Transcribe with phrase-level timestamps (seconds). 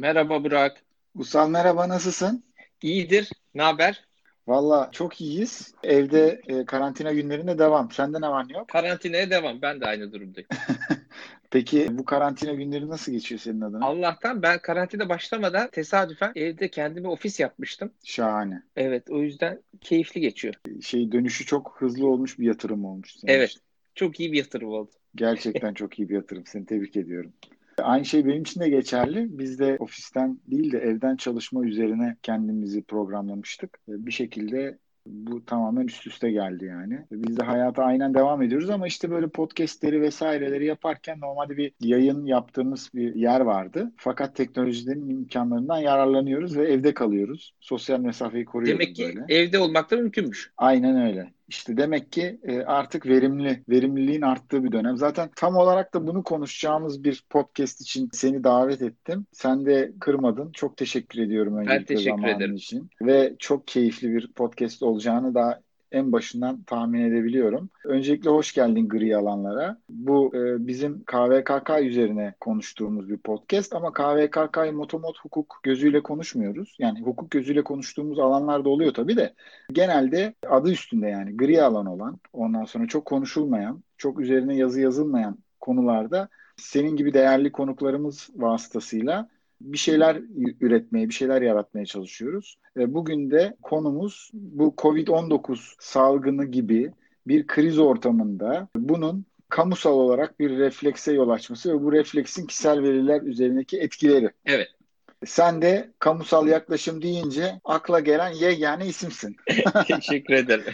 [0.00, 0.82] Merhaba Burak.
[1.14, 2.44] Usal merhaba nasılsın?
[2.82, 3.30] İyidir.
[3.54, 4.04] Ne haber?
[4.46, 5.74] Valla çok iyiyiz.
[5.82, 7.90] Evde e, karantina günlerinde devam.
[7.90, 8.68] Sende ne var ne yok?
[8.68, 9.62] Karantinaya devam.
[9.62, 10.48] Ben de aynı durumdayım.
[11.50, 13.86] Peki bu karantina günleri nasıl geçiyor senin adına?
[13.86, 17.92] Allah'tan ben karantina başlamadan tesadüfen evde kendime ofis yapmıştım.
[18.04, 18.62] Şahane.
[18.76, 20.54] Evet o yüzden keyifli geçiyor.
[20.82, 23.14] Şey dönüşü çok hızlı olmuş bir yatırım olmuş.
[23.16, 23.50] senin Evet.
[23.50, 23.62] için.
[23.94, 24.90] Çok iyi bir yatırım oldu.
[25.14, 26.46] Gerçekten çok iyi bir yatırım.
[26.46, 27.32] Seni tebrik ediyorum.
[27.82, 29.38] Aynı şey benim için de geçerli.
[29.38, 33.78] Biz de ofisten değil de evden çalışma üzerine kendimizi programlamıştık.
[33.88, 36.98] Bir şekilde bu tamamen üst üste geldi yani.
[37.12, 42.26] Biz de hayata aynen devam ediyoruz ama işte böyle podcastleri vesaireleri yaparken normalde bir yayın
[42.26, 43.92] yaptığımız bir yer vardı.
[43.96, 47.54] Fakat teknolojilerin imkanlarından yararlanıyoruz ve evde kalıyoruz.
[47.60, 49.24] Sosyal mesafeyi koruyoruz Demek ki böyle.
[49.28, 50.52] evde olmak da mümkünmüş.
[50.56, 51.32] Aynen öyle.
[51.50, 54.96] İşte demek ki e, artık verimli, verimliliğin arttığı bir dönem.
[54.96, 59.26] Zaten tam olarak da bunu konuşacağımız bir podcast için seni davet ettim.
[59.32, 60.52] Sen de kırmadın.
[60.52, 62.54] Çok teşekkür ediyorum öncelikle teşekkür zamanın ederim.
[62.54, 62.90] için.
[63.02, 67.70] Ve çok keyifli bir podcast olacağını da en başından tahmin edebiliyorum.
[67.84, 69.78] Öncelikle hoş geldin gri alanlara.
[69.88, 76.76] Bu e, bizim KVKK üzerine konuştuğumuz bir podcast ama KVKK'yı motomot hukuk gözüyle konuşmuyoruz.
[76.78, 79.34] Yani hukuk gözüyle konuştuğumuz alanlar da oluyor tabii de
[79.72, 85.38] genelde adı üstünde yani gri alan olan, ondan sonra çok konuşulmayan, çok üzerine yazı yazılmayan
[85.60, 89.28] konularda senin gibi değerli konuklarımız vasıtasıyla
[89.60, 90.20] bir şeyler
[90.60, 92.56] üretmeye, bir şeyler yaratmaya çalışıyoruz.
[92.76, 96.92] E, Bugün de konumuz bu COVID-19 salgını gibi
[97.26, 103.22] bir kriz ortamında bunun kamusal olarak bir reflekse yol açması ve bu refleksin kişisel veriler
[103.22, 104.30] üzerindeki etkileri.
[104.46, 104.68] Evet.
[105.26, 109.36] Sen de kamusal yaklaşım deyince akla gelen yegane isimsin.
[109.88, 110.64] Teşekkür ederim.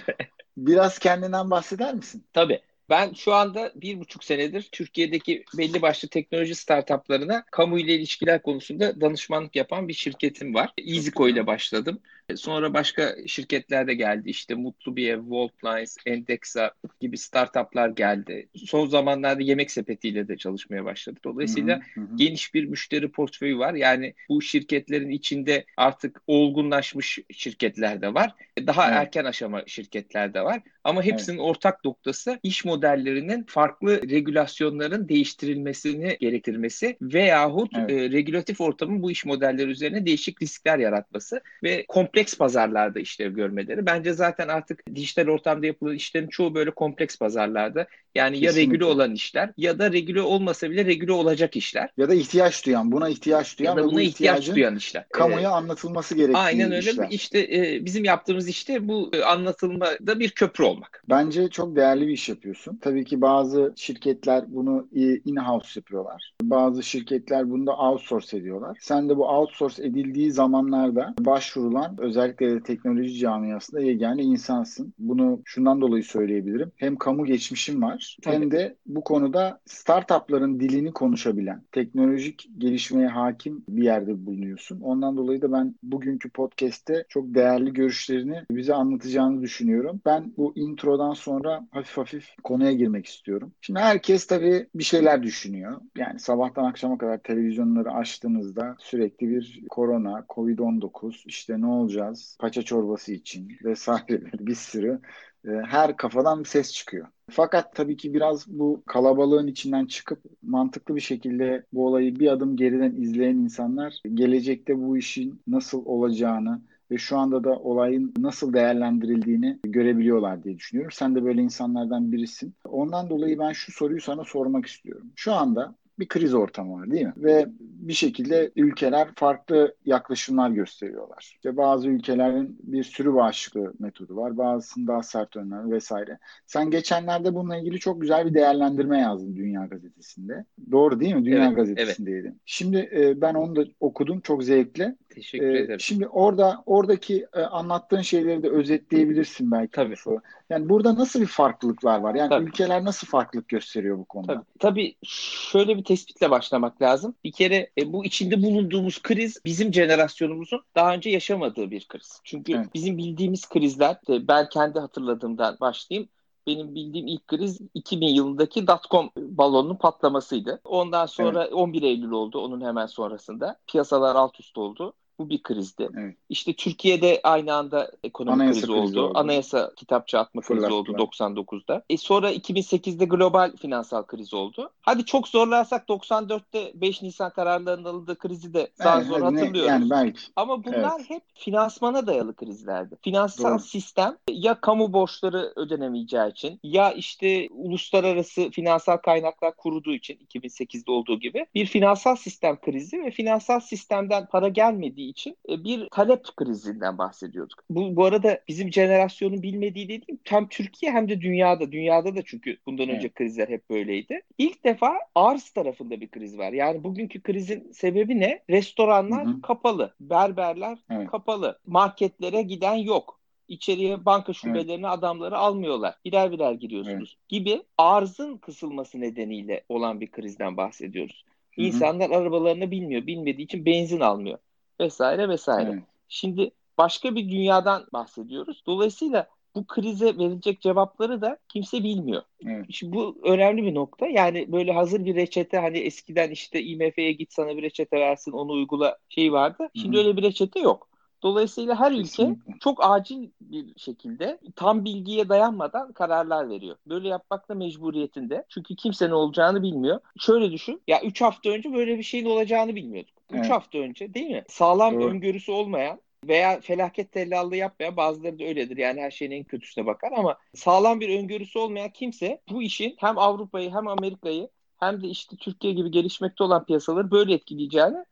[0.56, 2.24] Biraz kendinden bahseder misin?
[2.32, 2.60] Tabii.
[2.90, 9.00] Ben şu anda bir buçuk senedir Türkiye'deki belli başlı teknoloji startuplarına kamu ile ilişkiler konusunda
[9.00, 10.72] danışmanlık yapan bir şirketim var.
[10.78, 12.00] EasyCo ile başladım.
[12.36, 14.30] Sonra başka şirketler de geldi.
[14.30, 18.48] İşte Mutlu Bir Ev, Voltlines, Endexa gibi startuplar geldi.
[18.66, 21.24] Son zamanlarda Yemek Sepeti ile de çalışmaya başladık.
[21.24, 22.06] Dolayısıyla Hı hı.
[22.16, 23.74] geniş bir müşteri portföyü var.
[23.74, 28.34] Yani bu şirketlerin içinde artık olgunlaşmış şirketler de var.
[28.66, 28.96] Daha Evet.
[28.96, 30.62] erken aşama şirketler de var.
[30.86, 37.90] Ama hepsinin ortak noktası iş modellerinin farklı regülasyonların değiştirilmesini gerektirmesi veyahut Evet.
[37.90, 43.86] e, regülatif ortamın bu iş modelleri üzerine değişik riskler yaratması ve kompleks pazarlarda işlev görmeleri.
[43.86, 47.86] Bence zaten artık dijital ortamda yapılan işlerin çoğu böyle kompleks pazarlarda.
[48.14, 48.72] Yani ya Kesinlikle.
[48.72, 51.90] regüle olan işler ya da regüle olmasa bile regüle olacak işler.
[51.96, 55.06] Ya da ihtiyaç duyan, buna ihtiyaç duyan Ya da buna ihtiyaç duyan işler.
[55.12, 56.90] kamuya anlatılması gerektiği Aynen öyle.
[56.90, 57.08] işler.
[57.10, 61.02] İşte e, bizim yaptığımız işte bu e, anlatılmada bir köprü olmak.
[61.08, 62.78] Bence çok değerli bir iş yapıyorsun.
[62.80, 64.88] Tabii ki bazı şirketler bunu
[65.24, 66.32] in-house yapıyorlar.
[66.42, 68.78] Bazı şirketler bunu da outsource ediyorlar.
[68.80, 74.94] Sen de bu outsource edildiği zamanlarda başvurulan özellikle de teknoloji camiasında yegane insansın.
[74.98, 76.72] Bunu şundan dolayı söyleyebilirim.
[76.76, 78.34] Hem kamu geçmişin var Tabii.
[78.34, 84.80] hem de bu konuda startupların dilini konuşabilen, teknolojik gelişmeye hakim bir yerde bulunuyorsun.
[84.80, 90.00] Ondan dolayı da ben bugünkü podcast'te çok değerli görüşlerini bize anlatacağını düşünüyorum.
[90.06, 93.52] Ben bu introdan sonra hafif hafif konuya girmek istiyorum.
[93.60, 95.80] Şimdi herkes tabii bir şeyler düşünüyor.
[95.96, 103.12] Yani sabahtan akşama kadar televizyonları açtığınızda sürekli bir korona, Covid-19, işte ne olacağız, paça çorbası
[103.12, 105.00] için vesaireler bir sürü
[105.44, 107.06] e, her kafadan bir ses çıkıyor.
[107.30, 112.56] Fakat tabii ki biraz bu kalabalığın içinden çıkıp mantıklı bir şekilde bu olayı bir adım
[112.56, 116.60] geriden izleyen insanlar gelecekte bu işin nasıl olacağını
[116.90, 120.92] ve şu anda da olayın nasıl değerlendirildiğini görebiliyorlar diye düşünüyorum.
[120.92, 122.54] Sen de böyle insanlardan birisin.
[122.64, 125.12] Ondan dolayı ben şu soruyu sana sormak istiyorum.
[125.16, 127.12] Şu anda bir kriz ortamı var değil mi?
[127.16, 131.18] Ve bir şekilde ülkeler farklı yaklaşımlar gösteriyorlar.
[131.34, 134.36] İşte bazı ülkelerin bir sürü bağışıklığı metodu var.
[134.36, 136.18] Bazısının daha sert önlem vesaire.
[136.46, 139.34] Sen geçenlerde bununla ilgili çok güzel bir değerlendirme yazdın
[139.70, 140.44] Dünya Gazetesi'nde.
[140.70, 141.24] Doğru değil mi?
[141.24, 142.40] Dünya Evet, Gazetesi'ndeydin.
[142.46, 144.96] Şimdi e, ben onu da okudum çok zevkle.
[145.08, 145.80] Teşekkür Ee, ederim.
[145.80, 149.70] Şimdi orada oradaki e, anlattığın şeyleri de özetleyebilirsin belki.
[149.70, 149.96] Tabii.
[149.96, 150.20] soru.
[150.50, 152.14] Yani burada nasıl bir farklılıklar var?
[152.14, 152.44] Yani Tabii.
[152.48, 154.32] ülkeler nasıl farklılık gösteriyor bu konuda?
[154.34, 157.14] Tabii, tabii şöyle bir tespitle başlamak lazım.
[157.24, 162.20] Bir kere e, bu içinde bulunduğumuz kriz bizim jenerasyonumuzun daha önce yaşamadığı bir kriz.
[162.24, 162.74] Çünkü Evet.
[162.74, 166.08] bizim bildiğimiz krizler, e, ben kendi hatırladığımdan başlayayım.
[166.46, 170.60] Benim bildiğim ilk kriz 2000 yılındaki dotcom balonunun patlamasıydı.
[170.64, 173.60] Ondan sonra 11 Eylül oldu onun hemen sonrasında.
[173.66, 174.92] Piyasalar alt üst oldu.
[175.18, 175.88] Bu bir krizdi.
[175.98, 176.16] Evet.
[176.28, 179.08] İşte Türkiye'de aynı anda ekonomik Anayasa krizi, krizi oldu.
[179.08, 179.18] oldu.
[179.18, 180.78] Anayasa kitapçı atma krizi Fırlattılar.
[180.78, 181.82] oldu 99'da.
[181.90, 184.70] E sonra 2008'de global finansal kriz oldu.
[184.82, 189.68] Hadi çok zorlarsak 94'te 5 Nisan kararlarının alındığı krizi de zar Evet, zor ne- hatırlıyoruz.
[189.70, 190.20] Yani belki.
[190.36, 192.96] Ama bunlar hep finansmana dayalı krizlerdi.
[193.02, 193.58] Finansal Doğru.
[193.58, 201.18] sistem ya kamu borçları ödenemeyeceği için ya işte uluslararası finansal kaynaklar kuruduğu için 2008'de olduğu
[201.20, 206.98] gibi bir finansal sistem krizi ve finansal sistemden para gelmediği için e, bir talep krizinden
[206.98, 207.64] bahsediyorduk.
[207.70, 211.72] Bu, bu arada bizim jenerasyonun bilmediği dediğim hem Türkiye hem de dünyada.
[211.72, 213.14] Dünyada da çünkü bundan önce Evet.
[213.14, 214.22] krizler hep böyleydi.
[214.38, 216.52] İlk defa arz tarafında bir kriz var.
[216.52, 218.42] Yani bugünkü krizin sebebi ne?
[218.50, 219.40] Restoranlar Hı hı.
[219.40, 221.06] kapalı, berberler Evet.
[221.10, 223.20] kapalı, marketlere giden yok.
[223.48, 225.94] İçeriye banka şubelerine adamları almıyorlar.
[226.04, 231.24] Birer birer giriyorsunuz gibi arzın kısılması nedeniyle olan bir krizden bahsediyoruz.
[231.58, 231.66] Hı hı.
[231.66, 234.38] İnsanlar arabalarını bilmiyor, bilmediği için benzin almıyor
[234.80, 235.70] vesaire vesaire.
[235.72, 235.82] Evet.
[236.08, 238.62] Şimdi başka bir dünyadan bahsediyoruz.
[238.66, 242.22] Dolayısıyla bu krize verilecek cevapları da kimse bilmiyor.
[242.46, 242.66] Evet.
[242.70, 244.06] Şimdi bu önemli bir nokta.
[244.06, 248.52] Yani böyle hazır bir reçete hani eskiden işte IMF'ye git sana bir reçete versin onu
[248.52, 249.68] uygula şey vardı.
[249.74, 250.88] Şimdi Hı öyle bir reçete yok.
[251.22, 252.52] Dolayısıyla her ülke Kesinlikle.
[252.60, 256.76] çok acil bir şekilde tam bilgiye dayanmadan kararlar veriyor.
[256.86, 258.44] Böyle yapmakla mecburiyetinde.
[258.48, 260.00] Çünkü kimse ne olacağını bilmiyor.
[260.18, 260.82] Şöyle düşün.
[260.88, 263.15] Ya 3 hafta önce böyle bir şeyin olacağını bilmiyorduk.
[263.30, 263.50] 3 Evet.
[263.50, 264.44] hafta önce değil mi?
[264.48, 265.04] Sağlam Doğru.
[265.10, 268.76] öngörüsü olmayan veya felaket tellallığı yapmayan bazıları da öyledir.
[268.76, 273.18] Yani her şeyin en kötüsüne bakar ama sağlam bir öngörüsü olmayan kimse bu işin hem
[273.18, 278.04] Avrupa'yı hem Amerika'yı hem de işte Türkiye gibi gelişmekte olan piyasaları böyle etkileyeceğini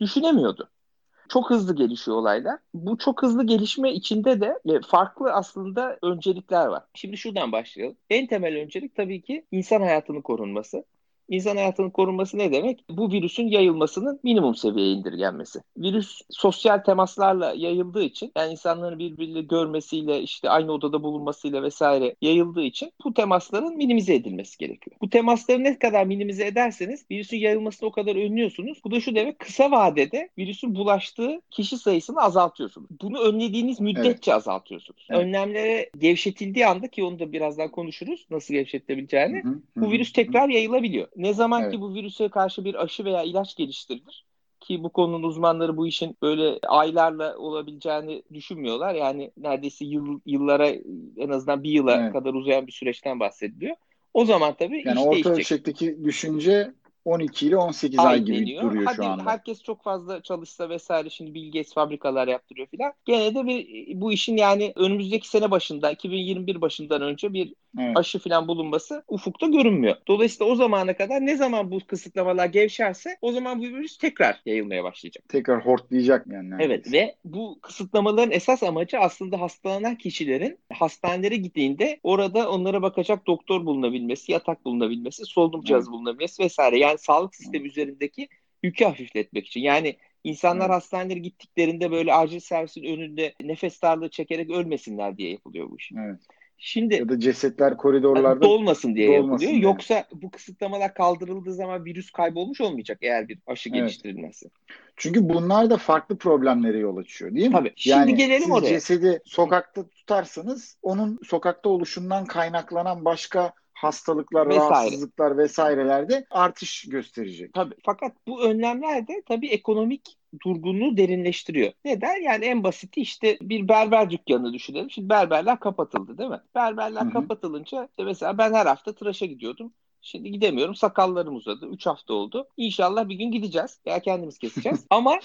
[0.00, 0.70] düşünemiyordu.
[1.28, 2.58] Çok hızlı gelişiyor olaylar.
[2.74, 6.82] Bu çok hızlı gelişme içinde de e, farklı aslında öncelikler var.
[6.94, 7.96] Şimdi şuradan başlayalım.
[8.10, 10.84] En temel öncelik tabii ki insan hayatının korunması.
[11.28, 12.84] İnsan hayatının korunması ne demek?
[12.90, 15.60] Bu virüsün yayılmasının minimum seviyeye indirgenmesi.
[15.76, 22.62] Virüs sosyal temaslarla yayıldığı için yani insanların birbiriyle görmesiyle işte aynı odada bulunmasıyla vesaire yayıldığı
[22.62, 24.96] için bu temasların minimize edilmesi gerekiyor.
[25.00, 28.78] Bu temasları ne kadar minimize ederseniz virüsün yayılmasını o kadar önlüyorsunuz.
[28.84, 32.88] Bu da şu demek kısa vadede virüsün bulaştığı kişi sayısını azaltıyorsunuz.
[33.02, 35.06] Bunu önlediğiniz müddetçe azaltıyorsunuz.
[35.10, 35.20] Evet.
[35.20, 40.12] Önlemlere gevşetildiği anda ki onu da birazdan konuşuruz nasıl gevşetilebileceğini Hı hı, hı bu virüs
[40.12, 41.08] tekrar yayılabiliyor.
[41.16, 41.72] Ne zaman Evet.
[41.72, 44.24] ki bu virüse karşı bir aşı veya ilaç geliştirilir
[44.60, 48.94] ki bu konunun uzmanları bu işin böyle aylarla olabileceğini düşünmüyorlar.
[48.94, 50.68] Yani neredeyse yıl, yıllara
[51.16, 52.12] en azından bir yıla Evet.
[52.12, 53.76] kadar uzayan bir süreçten bahsediliyor.
[54.14, 55.38] O zaman tabii Yani iş orta değişecek.
[55.38, 56.74] ölçekteki düşünce
[57.04, 58.62] 12 ile 18 Ay ay gibi deniyor.
[58.62, 59.24] duruyor Hadi şu anda.
[59.30, 62.92] herkes çok fazla çalışsa vesaire şimdi Bill Gates fabrikalar yaptırıyor filan.
[63.04, 63.66] Gene de bir
[64.00, 67.96] bu işin yani önümüzdeki sene başında 2021 başından önce bir Evet.
[67.96, 69.96] aşı filan bulunması ufukta görünmüyor.
[70.08, 74.84] Dolayısıyla o zamana kadar ne zaman bu kısıtlamalar gevşerse o zaman bu virüs tekrar yayılmaya
[74.84, 75.24] başlayacak.
[75.28, 76.54] Tekrar hortlayacak yani.
[76.60, 76.98] Evet neredeyse.
[76.98, 84.32] ve bu kısıtlamaların esas amacı aslında hastalanan kişilerin hastanelere gittiğinde orada onlara bakacak doktor bulunabilmesi,
[84.32, 86.78] yatak bulunabilmesi, solunum cihazı bulunabilmesi vesaire.
[86.78, 88.28] Yani sağlık sistemi üzerindeki
[88.62, 89.60] yükü hafifletmek için.
[89.60, 90.74] Yani insanlar Evet.
[90.74, 95.92] hastanelere gittiklerinde böyle acil servisin önünde nefes darlığı çekerek ölmesinler diye yapılıyor bu iş.
[96.06, 96.20] Evet.
[96.58, 99.50] Şimdi Ya da cesetler koridorlarda dolmasın diye dolmasın yapılıyor.
[99.52, 99.60] diye.
[99.60, 103.78] Yoksa bu kısıtlamalar kaldırıldığı zaman virüs kaybolmuş olmayacak eğer bir aşı Evet.
[103.80, 104.48] geliştirilmezse.
[104.96, 107.52] Çünkü bunlar da farklı problemlere yol açıyor değil mi?
[107.52, 107.72] Tabii.
[107.76, 108.68] Şimdi Yani gelelim siz oraya.
[108.68, 114.70] cesedi sokakta tutarsanız onun sokakta oluşundan kaynaklanan başka hastalıklar, Vesaire.
[114.70, 117.52] rahatsızlıklar vesairelerde artış gösterecek.
[117.54, 117.74] Tabii.
[117.84, 121.72] Fakat bu önlemler de tabii ekonomik durgunluğu derinleştiriyor.
[121.84, 122.22] Neden?
[122.22, 124.90] Yani en basiti işte bir berber dükkanını düşünelim.
[124.90, 126.40] Şimdi berberler kapatıldı değil mi?
[126.54, 127.10] Berberler Hı hı.
[127.10, 129.74] kapatılınca işte mesela ben her hafta tıraşa gidiyordum.
[130.04, 130.74] Şimdi gidemiyorum.
[130.74, 131.66] Sakallarım uzadı.
[131.66, 132.48] 3 hafta oldu.
[132.56, 133.78] İnşallah bir gün gideceğiz.
[133.86, 134.86] Ya kendimiz keseceğiz.
[134.90, 135.18] Ama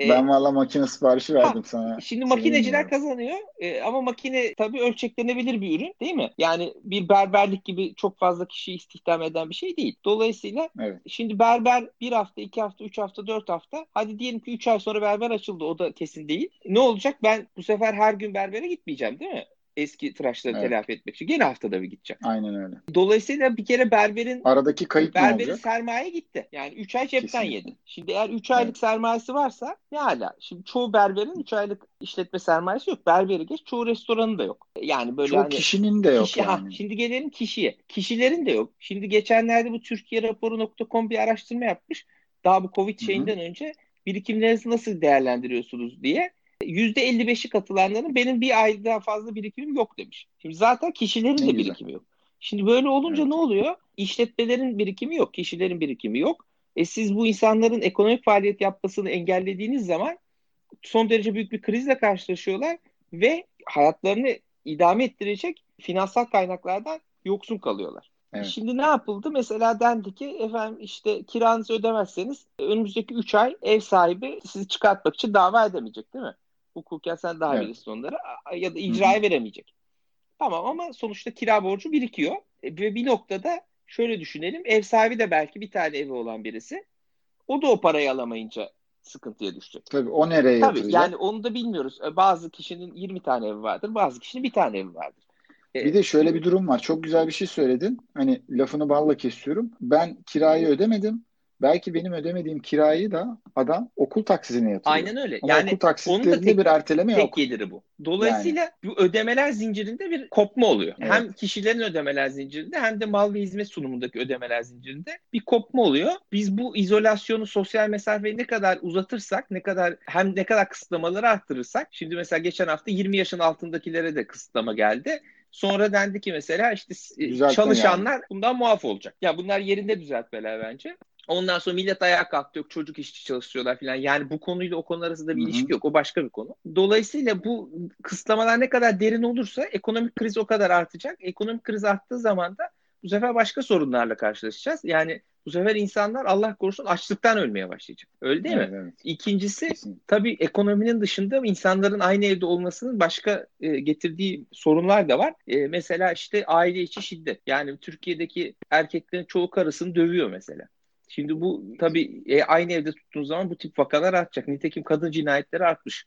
[0.00, 2.00] e, Ben valla makine siparişi verdim sana.
[2.00, 2.90] Şimdi makineciler bilmiyorum.
[2.90, 6.30] kazanıyor E, ama makine tabii ölçeklenebilir bir ürün değil mi?
[6.38, 9.96] Yani bir berberlik gibi çok fazla kişi istihdam eden bir şey değil.
[10.04, 11.00] Dolayısıyla Evet.
[11.06, 14.80] şimdi berber bir hafta, iki hafta, üç hafta, dört hafta hadi diyelim ki üç ay
[14.80, 16.48] sonra berber açıldı o da kesin değil.
[16.64, 17.16] Ne olacak?
[17.22, 19.44] Ben bu sefer her gün berbere gitmeyeceğim değil mi?
[19.76, 20.68] Eski tıraşları Evet.
[20.70, 21.26] telafi etmek için.
[21.26, 22.20] Gene haftada bir gideceğim.
[22.24, 22.76] Aynen öyle.
[22.94, 26.48] Dolayısıyla bir kere berberin Aradaki kayıp Berberin sermaye gitti.
[26.52, 27.54] Yani 3 ay cepten Kesinlikle.
[27.70, 27.76] yedi.
[27.84, 28.78] Şimdi eğer 3 aylık Evet.
[28.78, 30.36] sermayesi varsa ne hala.
[30.40, 33.06] Şimdi çoğu berberin 3 aylık işletme sermayesi yok.
[33.06, 34.68] Berberi geç çoğu restoranın da yok.
[34.82, 36.74] Yani böyle Çoğu hani kişinin de yok kişi, ha, yani.
[36.74, 37.76] şimdi gelelim kişiye.
[37.88, 38.72] Kişilerin de yok.
[38.78, 42.06] Şimdi geçenlerde bu Türkiye raporu.com bir araştırma yapmış.
[42.44, 43.72] Daha bu Covid şeyinden önce
[44.06, 46.30] birikimlerinizi nasıl değerlendiriyorsunuz diye.
[46.64, 50.26] %55'i katılanların benim bir aydan fazla birikimim yok demiş.
[50.38, 51.58] Şimdi zaten kişilerin Ne de güzel.
[51.58, 52.02] birikimi yok.
[52.40, 53.28] Şimdi böyle olunca Evet.
[53.32, 53.74] ne oluyor?
[53.96, 56.46] İşletmelerin birikimi yok, kişilerin birikimi yok.
[56.76, 60.18] E siz bu insanların ekonomik faaliyet yapmasını engellediğiniz zaman
[60.82, 62.78] son derece büyük bir krizle karşılaşıyorlar
[63.12, 68.10] ve hayatlarını idame ettirecek finansal kaynaklardan yoksun kalıyorlar.
[68.32, 68.46] Evet.
[68.46, 69.30] Şimdi ne yapıldı?
[69.30, 75.34] Mesela dendi ki efendim işte kiranızı ödemezseniz önümüzdeki 3 ay ev sahibi sizi çıkartmak için
[75.34, 76.34] dava edemeyecek değil mi?
[76.74, 77.64] Hukuken sen daha evet.
[77.64, 78.16] bilirsin onları.
[78.56, 79.22] Ya da icraya Hı-hı.
[79.22, 79.74] veremeyecek.
[80.38, 82.36] Tamam ama sonuçta kira borcu birikiyor.
[82.62, 84.62] E, ve bir noktada şöyle düşünelim.
[84.64, 86.84] Ev sahibi de belki bir tane evi olan birisi.
[87.48, 88.70] O da o parayı alamayınca
[89.02, 89.86] sıkıntıya düşecek.
[89.86, 91.02] Tabii o nereye Tabii, yatıracak?
[91.02, 91.98] Yani onu da bilmiyoruz.
[92.06, 93.94] E, bazı kişinin 20 tane evi vardır.
[93.94, 95.24] Bazı kişinin bir tane evi vardır.
[95.74, 96.78] E, bir de şöyle bir durum var.
[96.78, 97.98] Çok güzel bir şey söyledin.
[98.14, 99.70] Hani lafını balla kesiyorum.
[99.80, 101.24] Ben kirayı ödemedim.
[101.62, 104.96] Belki benim ödemediğim kirayı da adam okul taksisine yatırıyor.
[104.96, 105.38] Aynen öyle.
[105.42, 107.36] Ama yani okul taksitlerinde tek, bir erteleme tek yok.
[107.36, 107.82] Tek geliri bu.
[108.04, 108.70] Dolayısıyla yani.
[108.84, 110.94] bu ödemeler zincirinde bir kopma oluyor.
[111.00, 111.12] Evet.
[111.12, 116.12] Hem kişilerin ödemeler zincirinde hem de mal ve hizmet sunumundaki ödemeler zincirinde bir kopma oluyor.
[116.32, 121.88] Biz bu izolasyonu, sosyal mesafeyi ne kadar uzatırsak, ne kadar hem ne kadar kısıtlamaları arttırırsak.
[121.90, 125.20] Şimdi mesela geçen hafta 20 yaşın altındakilere de kısıtlama geldi.
[125.50, 128.22] Sonra dendi ki mesela işte Düzeltme çalışanlar yani.
[128.30, 129.16] bundan muaf olacak.
[129.22, 130.96] Ya bunlar yerinde düzeltmeler bence.
[131.30, 133.94] Ondan sonra millet ayağa kalktı yok çocuk işçi çalıştırıyorlar falan.
[133.94, 135.50] Yani bu konuyla o konu arasında bir Hı-hı.
[135.50, 135.84] ilişki yok.
[135.84, 136.56] O başka bir konu.
[136.74, 137.72] Dolayısıyla bu
[138.02, 141.16] kısıtlamalar ne kadar derin olursa ekonomik kriz o kadar artacak.
[141.20, 142.70] Ekonomik kriz arttığı zaman da
[143.02, 144.80] bu sefer başka sorunlarla karşılaşacağız.
[144.84, 148.10] Yani bu sefer insanlar Allah korusun açlıktan ölmeye başlayacak.
[148.20, 148.78] Öyle değil evet, mi?
[148.82, 148.94] Evet.
[149.04, 150.02] İkincisi Kesinlikle.
[150.06, 155.34] tabii ekonominin dışında insanların aynı evde olmasının başka e, getirdiği sorunlar da var.
[155.46, 157.40] E, mesela işte aile içi şiddet.
[157.46, 160.68] Yani Türkiye'deki erkeklerin çoğu karısını dövüyor mesela.
[161.10, 164.48] Şimdi bu tabii e, aynı evde tuttuğunuz zaman bu tip vakalar artacak.
[164.48, 166.06] Nitekim kadın cinayetleri artmış.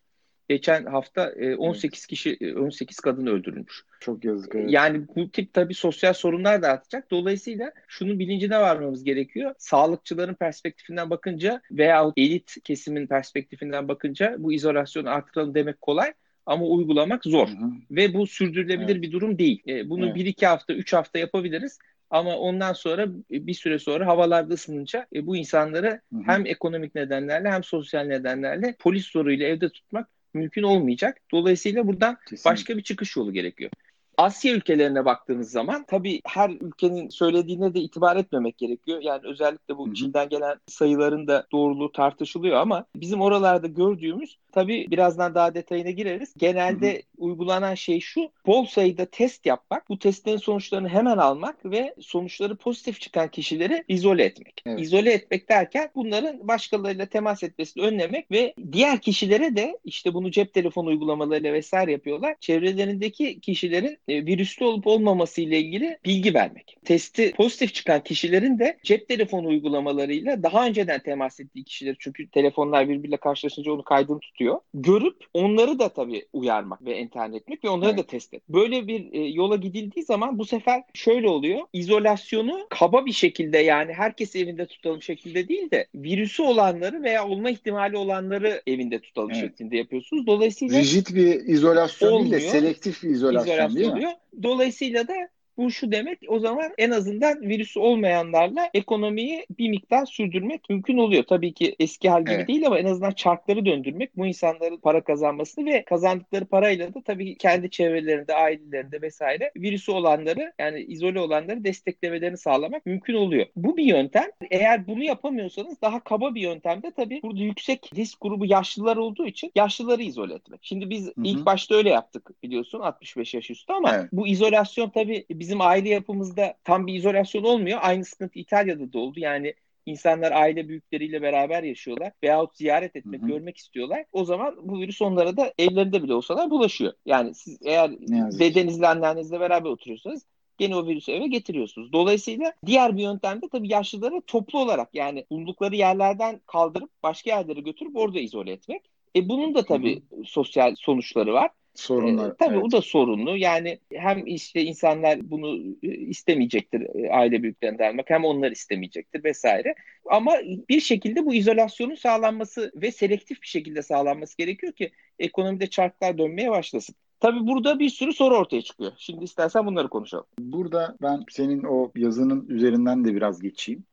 [0.50, 2.08] Geçen hafta e, 18 evet.
[2.08, 3.84] kişi 18 e, kadın öldürülmüş.
[4.00, 4.56] Çok yazık.
[4.56, 4.72] Evet.
[4.72, 7.12] Yani bu tip tabii sosyal sorunlar da artacak.
[7.12, 9.56] Dolayısıyla şunun bilincine varmamız gerekiyor.
[9.58, 16.14] Sağlıkçıların perspektifinden bakınca veya elit kesimin perspektifinden bakınca bu izolasyonu artıralım demek kolay
[16.46, 17.48] ama uygulamak zor.
[17.48, 17.72] Hı hı.
[17.92, 19.02] Ve bu sürdürülebilir evet.
[19.02, 19.62] bir durum değil.
[19.68, 20.16] E, bunu evet.
[20.16, 21.80] bir iki hafta, üç hafta yapabiliriz.
[22.14, 26.22] Ama ondan sonra bir süre sonra havalarda ısınınca e, bu insanları hı hı.
[26.26, 31.18] hem ekonomik nedenlerle hem sosyal nedenlerle polis zoruyla evde tutmak mümkün olmayacak.
[31.32, 32.50] Dolayısıyla buradan Kesinlikle.
[32.50, 33.72] başka bir çıkış yolu gerekiyor.
[34.18, 39.02] Asya ülkelerine baktığınız zaman tabii her ülkenin söylediğine de itibar etmemek gerekiyor.
[39.02, 45.36] Yani özellikle bu Çin'den gelen sayıların da doğruluğu tartışılıyor ama bizim oralarda gördüğümüz tabii birazdan
[45.36, 46.34] daha detayına gireriz.
[46.38, 48.32] Genelde uygulanan şey şu.
[48.46, 54.24] Bol sayıda test yapmak, bu testlerin sonuçlarını hemen almak ve sonuçları pozitif çıkan kişileri izole
[54.24, 54.62] etmek.
[54.66, 54.80] Evet.
[54.80, 60.54] İzole etmek derken bunların başkalarıyla temas etmesini önlemek ve diğer kişilere de işte bunu cep
[60.54, 62.36] telefonu uygulamalarıyla vesaire yapıyorlar.
[62.40, 66.78] Çevrelerindeki kişilerin e, virüslü olup olmaması ile ilgili bilgi vermek.
[66.86, 72.90] Testi pozitif çıkan kişilerin de cep telefonu uygulamalarıyla daha önceden temas ettiği kişileri çünkü telefonlar
[72.90, 74.60] birbiriyle karşılaşınca onu kaydını tutuyor.
[74.74, 78.00] Görüp onları da tabii uyarmak ve enternet etmek ve onları evet.
[78.00, 78.42] da test et.
[78.50, 81.60] Böyle bir e, yola gidildiği zaman bu sefer şöyle oluyor.
[81.74, 87.50] İzolasyonu kaba bir şekilde yani herkes evinde tutalım şekilde değil de virüsü olanları veya olma
[87.50, 89.42] ihtimali olanları evinde tutalım evet.
[89.42, 90.28] şeklinde yapıyorsunuz.
[90.28, 92.32] Dolayısıyla rigid bir izolasyon olmuyor.
[92.32, 93.93] değil de selektif bir izolasyon, izolasyon değil mi?
[93.94, 94.12] Oluyor.
[94.44, 95.14] Dolayısıyla da
[95.58, 101.24] bu şu demek o zaman en azından virüsü olmayanlarla ekonomiyi bir miktar sürdürmek mümkün oluyor.
[101.24, 102.48] Tabii ki eski hal gibi evet.
[102.48, 107.38] değil ama en azından çarkları döndürmek bu insanların para kazanmasını ve kazandıkları parayla da tabii
[107.38, 113.46] kendi çevrelerinde, ailelerinde vesaire virüsü olanları yani izole olanları desteklemelerini sağlamak mümkün oluyor.
[113.56, 114.28] Bu bir yöntem.
[114.52, 119.52] Eğer bunu yapamıyorsanız daha kaba bir yöntemde tabii burada yüksek risk grubu yaşlılar olduğu için
[119.56, 120.60] yaşlıları izole etmek.
[120.64, 121.14] Şimdi biz Hı-hı.
[121.24, 124.10] ilk başta öyle yaptık biliyorsun 65 yaş üstü ama evet.
[124.12, 127.80] bu izolasyon tabii bizim aile yapımızda tam bir izolasyon olmuyor.
[127.82, 129.20] Aynı sıkıntı İtalya'da da oldu.
[129.20, 129.54] Yani
[129.86, 133.30] insanlar aile büyükleriyle beraber yaşıyorlar veyahut ziyaret etmek, Hı-hı.
[133.30, 134.06] görmek istiyorlar.
[134.12, 136.94] O zaman bu virüs onlara da evlerinde bile olsalar bulaşıyor.
[137.06, 137.92] Yani siz eğer
[138.40, 140.26] dedenizle annenizle beraber oturuyorsanız
[140.58, 141.94] gene o virüsü eve getiriyorsunuz.
[141.94, 147.98] Dolayısıyla diğer bir yöntemde tabii yaşlıları toplu olarak yani bulundukları yerlerden kaldırıp başka yerlere götürüp
[147.98, 148.82] orada izole etmek.
[149.16, 150.26] E bunun da tabii Hı-hı.
[150.26, 151.52] sosyal sonuçları var.
[151.76, 152.30] Sorunlar.
[152.30, 152.64] E, tabii evet.
[152.64, 153.38] o da sorunlu.
[153.38, 159.76] Yani hem işte insanlar bunu e, istemeyecektir e, aile büyüklerinden almak hem onlar istemeyecektir vesaire.
[160.06, 160.34] Ama
[160.70, 166.52] bir şekilde bu izolasyonun sağlanması ve selektif bir şekilde sağlanması gerekiyor ki ekonomide çarklar dönmeye
[166.52, 166.96] başlasın.
[167.20, 168.92] Tabii burada bir sürü soru ortaya çıkıyor.
[168.98, 170.26] Şimdi istersen bunları konuşalım.
[170.40, 173.84] Burada ben senin o yazının üzerinden de biraz geçeyim.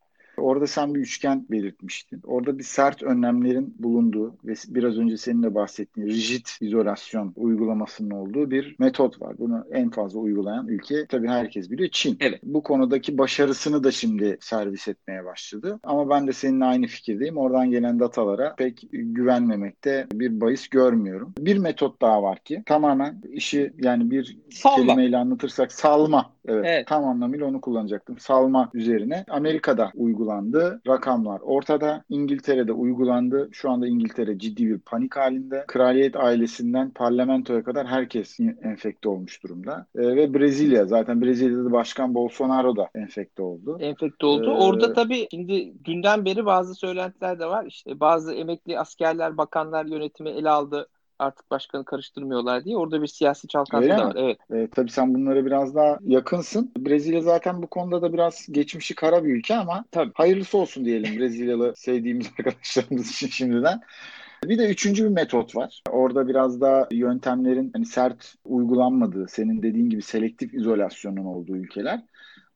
[0.40, 2.20] Orada sen bir üçgen belirtmiştin.
[2.26, 8.50] Orada bir sert önlemlerin bulunduğu ve biraz önce senin de bahsettiğin rigid izolasyon uygulamasının olduğu
[8.50, 9.38] bir metot var.
[9.38, 12.16] Bunu en fazla uygulayan ülke tabii herkes biliyor Çin.
[12.20, 12.40] Evet.
[12.42, 15.80] Bu konudaki başarısını da şimdi servis etmeye başladı.
[15.82, 17.36] Ama ben de seninle aynı fikirdeyim.
[17.36, 21.34] Oradan gelen datalara pek güvenmemekte bir bahis görmüyorum.
[21.38, 24.76] Bir metot daha var ki tamamen işi yani bir Salma.
[24.76, 26.32] kelimeyle anlatırsak salma.
[26.48, 26.86] Evet, Evet.
[26.86, 28.18] tam anlamıyla onu kullanacaktım.
[28.18, 29.92] Salma üzerine Amerika'da
[30.30, 30.80] uygulandı.
[30.86, 32.04] Rakamlar ortada.
[32.08, 33.48] İngiltere'de uygulandı.
[33.52, 35.64] Şu anda İngiltere ciddi bir panik halinde.
[35.68, 39.86] Kraliyet ailesinden parlamentoya kadar herkes enfekte olmuş durumda.
[39.94, 43.78] Ee, ve Brezilya zaten Brezilya'da Başkan Bolsonaro da enfekte oldu.
[43.80, 44.46] enfekte oldu.
[44.46, 47.64] Ee, Orada tabii şimdi dünden beri bazı söylentiler de var.
[47.66, 50.88] İşte bazı emekli askerler, bakanlar yönetimi ele aldı.
[51.20, 52.76] Artık başkanı karıştırmıyorlar diye.
[52.76, 54.04] Orada bir siyasi çalkantı Öyle da mi?
[54.04, 54.16] var.
[54.18, 54.38] Evet.
[54.52, 56.72] Ee, tabii sen bunlara biraz daha yakınsın.
[56.78, 60.12] Brezilya zaten bu konuda da biraz geçmişi kara bir ülke ama Tabii.
[60.14, 63.80] hayırlısı olsun diyelim Brezilyalı sevdiğimiz arkadaşlarımız için şimdiden.
[64.44, 65.82] Bir de üçüncü bir metot var.
[65.90, 72.00] Orada biraz daha yöntemlerin hani sert uygulanmadığı, senin dediğin gibi selektif izolasyonun olduğu ülkeler.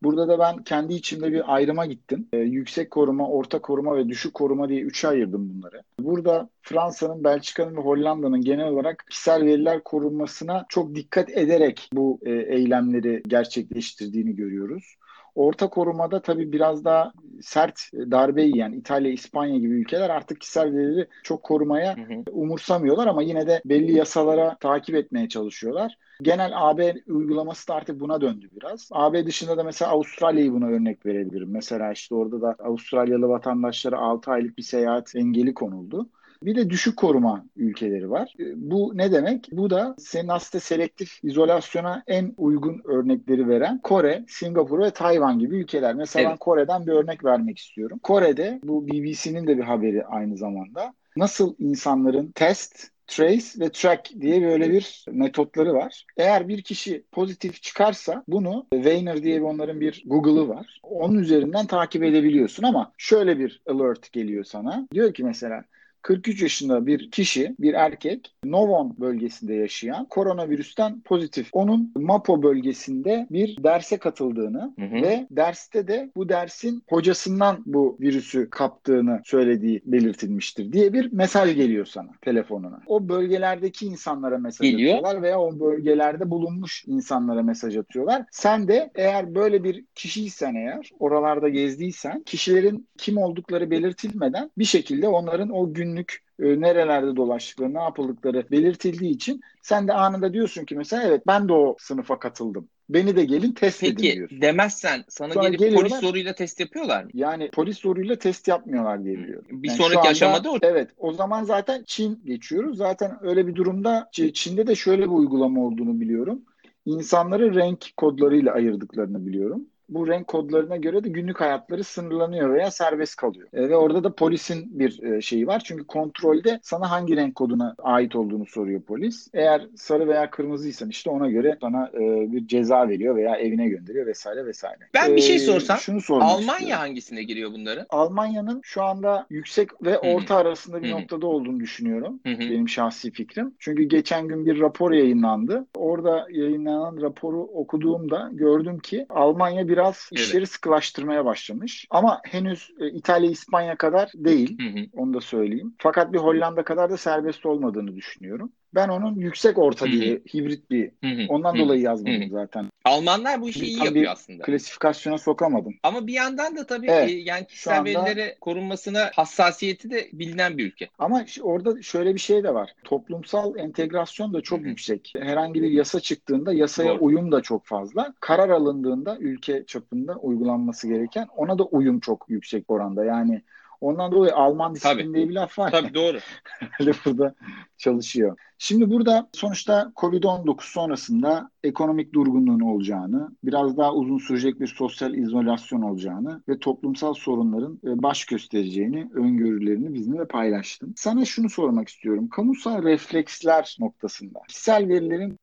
[0.02, 2.28] Burada da ben kendi içimde bir ayrıma gittim.
[2.32, 5.82] Ee, yüksek koruma, orta koruma ve düşük koruma diye üçe ayırdım bunları.
[6.00, 12.30] Burada Fransa'nın, Belçika'nın ve Hollanda'nın genel olarak kişisel veriler korunmasına çok dikkat ederek bu e,
[12.32, 14.96] eylemleri gerçekleştirdiğini görüyoruz.
[15.34, 17.12] Orta korumada tabii biraz daha
[17.42, 22.24] sert darbe yiyen İtalya, İspanya gibi ülkeler artık kişisel verileri çok korumaya Hı hı.
[22.32, 25.98] umursamıyorlar ama yine de belli yasalara takip etmeye çalışıyorlar.
[26.22, 28.88] Genel AB uygulaması da artık buna döndü biraz.
[28.92, 31.50] AB dışında da mesela Avustralya'yı buna örnek verebilirim.
[31.50, 36.10] Mesela işte orada da Avustralyalı vatandaşlara 6 aylık bir seyahat engeli konuldu.
[36.44, 38.34] Bir de düşük koruma ülkeleri var.
[38.40, 39.48] E, Bu ne demek?
[39.52, 45.56] Bu da senin aslında selektif izolasyona en uygun örnekleri veren Kore, Singapur ve Tayvan gibi
[45.56, 45.94] ülkeler.
[45.94, 46.38] Mesela ben Evet.
[46.40, 47.98] Kore'den bir örnek vermek istiyorum.
[48.02, 50.94] Kore'de bu BBC'nin de bir haberi aynı zamanda.
[51.16, 56.06] Nasıl insanların test, trace ve track diye böyle bir metotları var.
[56.16, 60.80] Eğer bir kişi pozitif çıkarsa bunu Weiner diye bir onların bir Google'ı var.
[60.82, 64.88] Onun üzerinden takip edebiliyorsun ama şöyle bir alert geliyor sana.
[64.92, 65.64] Diyor ki mesela
[66.04, 71.49] 43 yaşında bir kişi, bir erkek Novon bölgesinde yaşayan koronavirüsten pozitif.
[71.52, 75.02] Onun Mapo bölgesinde bir derse katıldığını Hı hı.
[75.02, 81.87] ve derste de bu dersin hocasından bu virüsü kaptığını söylediği belirtilmiştir diye bir mesaj geliyor
[81.87, 82.81] sana telefonuna.
[82.87, 84.96] O bölgelerdeki insanlara mesaj Geliyor.
[84.96, 88.24] atıyorlar veya o bölgelerde bulunmuş insanlara mesaj atıyorlar.
[88.31, 95.09] Sen de eğer böyle bir kişiysen eğer oralarda gezdiysen kişilerin kim oldukları belirtilmeden bir şekilde
[95.09, 100.76] onların o günlük e, nerelerde dolaştıkları, ne yapıldıkları belirtildiği için sen de anında diyorsun ki
[100.76, 102.68] mesela evet ben de o sınıfa katıldım.
[102.88, 104.40] Beni de gelin test edin Peki diyorsun.
[104.40, 105.90] demezsen sana Sonra gelip geliyorlar.
[105.90, 107.11] polis zoruyla test yapıyorlar mı?
[107.14, 109.44] Yani polis zoruyla test yapmıyorlar diye biliyorum.
[109.50, 110.59] Bir Yani sonraki anda- aşamada o.
[110.62, 112.78] Evet o zaman zaten Çin geçiyoruz.
[112.78, 116.42] Zaten öyle bir durumda Çin'de de şöyle bir uygulama olduğunu biliyorum.
[116.87, 119.66] İnsanları renk kodlarıyla ayırdıklarını biliyorum.
[119.94, 123.48] Bu renk kodlarına göre de günlük hayatları sınırlanıyor veya serbest kalıyor.
[123.52, 125.62] E, ve orada da polisin bir e, şeyi var.
[125.64, 129.28] Çünkü kontrolde sana hangi renk koduna ait olduğunu soruyor polis.
[129.35, 134.07] Eğer sarı veya kırmızıysan işte ona göre sana e, bir ceza veriyor veya evine gönderiyor
[134.07, 134.78] vesaire vesaire.
[134.94, 136.76] Ben bir şey E, sorsam, şunu Almanya istiyorum.
[136.78, 137.87] hangisine giriyor bunların?
[137.90, 142.20] Almanya'nın şu anda yüksek ve orta arasında bir noktada olduğunu düşünüyorum.
[142.24, 143.54] Benim şahsi fikrim.
[143.59, 145.66] Çünkü geçen gün bir rapor yayınlandı.
[145.74, 150.12] Orada yayınlanan raporu okuduğumda gördüm ki Almanya biraz Evet.
[150.12, 151.87] işleri sıkılaştırmaya başlamış.
[151.90, 154.59] Ama henüz e, İtalya, İspanya kadar değil.
[154.61, 154.87] Hı hı.
[154.92, 155.75] Onu da söyleyeyim.
[155.79, 158.53] Fakat bir Hollanda kadar da serbest olmadığını düşünüyorum.
[158.74, 160.90] Ben onun yüksek orta diye hibrit bir
[161.28, 162.70] ondan dolayı yazmadım zaten.
[162.84, 164.42] Almanlar bu işi Bir- iyi yapıyor aslında.
[164.42, 165.74] Klasifikasyona sokamadım.
[165.82, 170.58] Ama bir yandan da tabii Evet, e, yani kişisel anda- verilere korunmasına hassasiyeti de bilinen
[170.58, 170.88] bir ülke.
[170.98, 172.70] Ama orada şöyle bir şey de var.
[172.84, 175.12] Toplumsal entegrasyon da çok yüksek.
[175.18, 177.04] Herhangi bir yasa çıktığında yasaya Doğru.
[177.04, 178.14] uyum da çok fazla.
[178.20, 183.04] Karar alındığında ülke çapında uygulanması gereken ona da uyum çok yüksek oranda.
[183.04, 183.42] Yani
[183.85, 185.14] ondan dolayı Alman disiplin Tabii.
[185.14, 185.70] diye bir laf var.
[185.70, 186.18] Tabii doğru.
[187.05, 187.35] Burada
[187.79, 188.38] çalışıyor.
[188.59, 195.83] Şimdi burada sonuçta Covid-19 sonrasında ekonomik durgunluğun olacağını, biraz daha uzun sürecek bir sosyal izolasyon
[195.83, 200.94] olacağını ve toplumsal sorunların e, baş göstereceğini, öngörülerini bizimle paylaştın.
[200.97, 202.29] Sana şunu sormak istiyorum.
[202.29, 205.38] Kamusal refleksler noktasında kişisel verilerin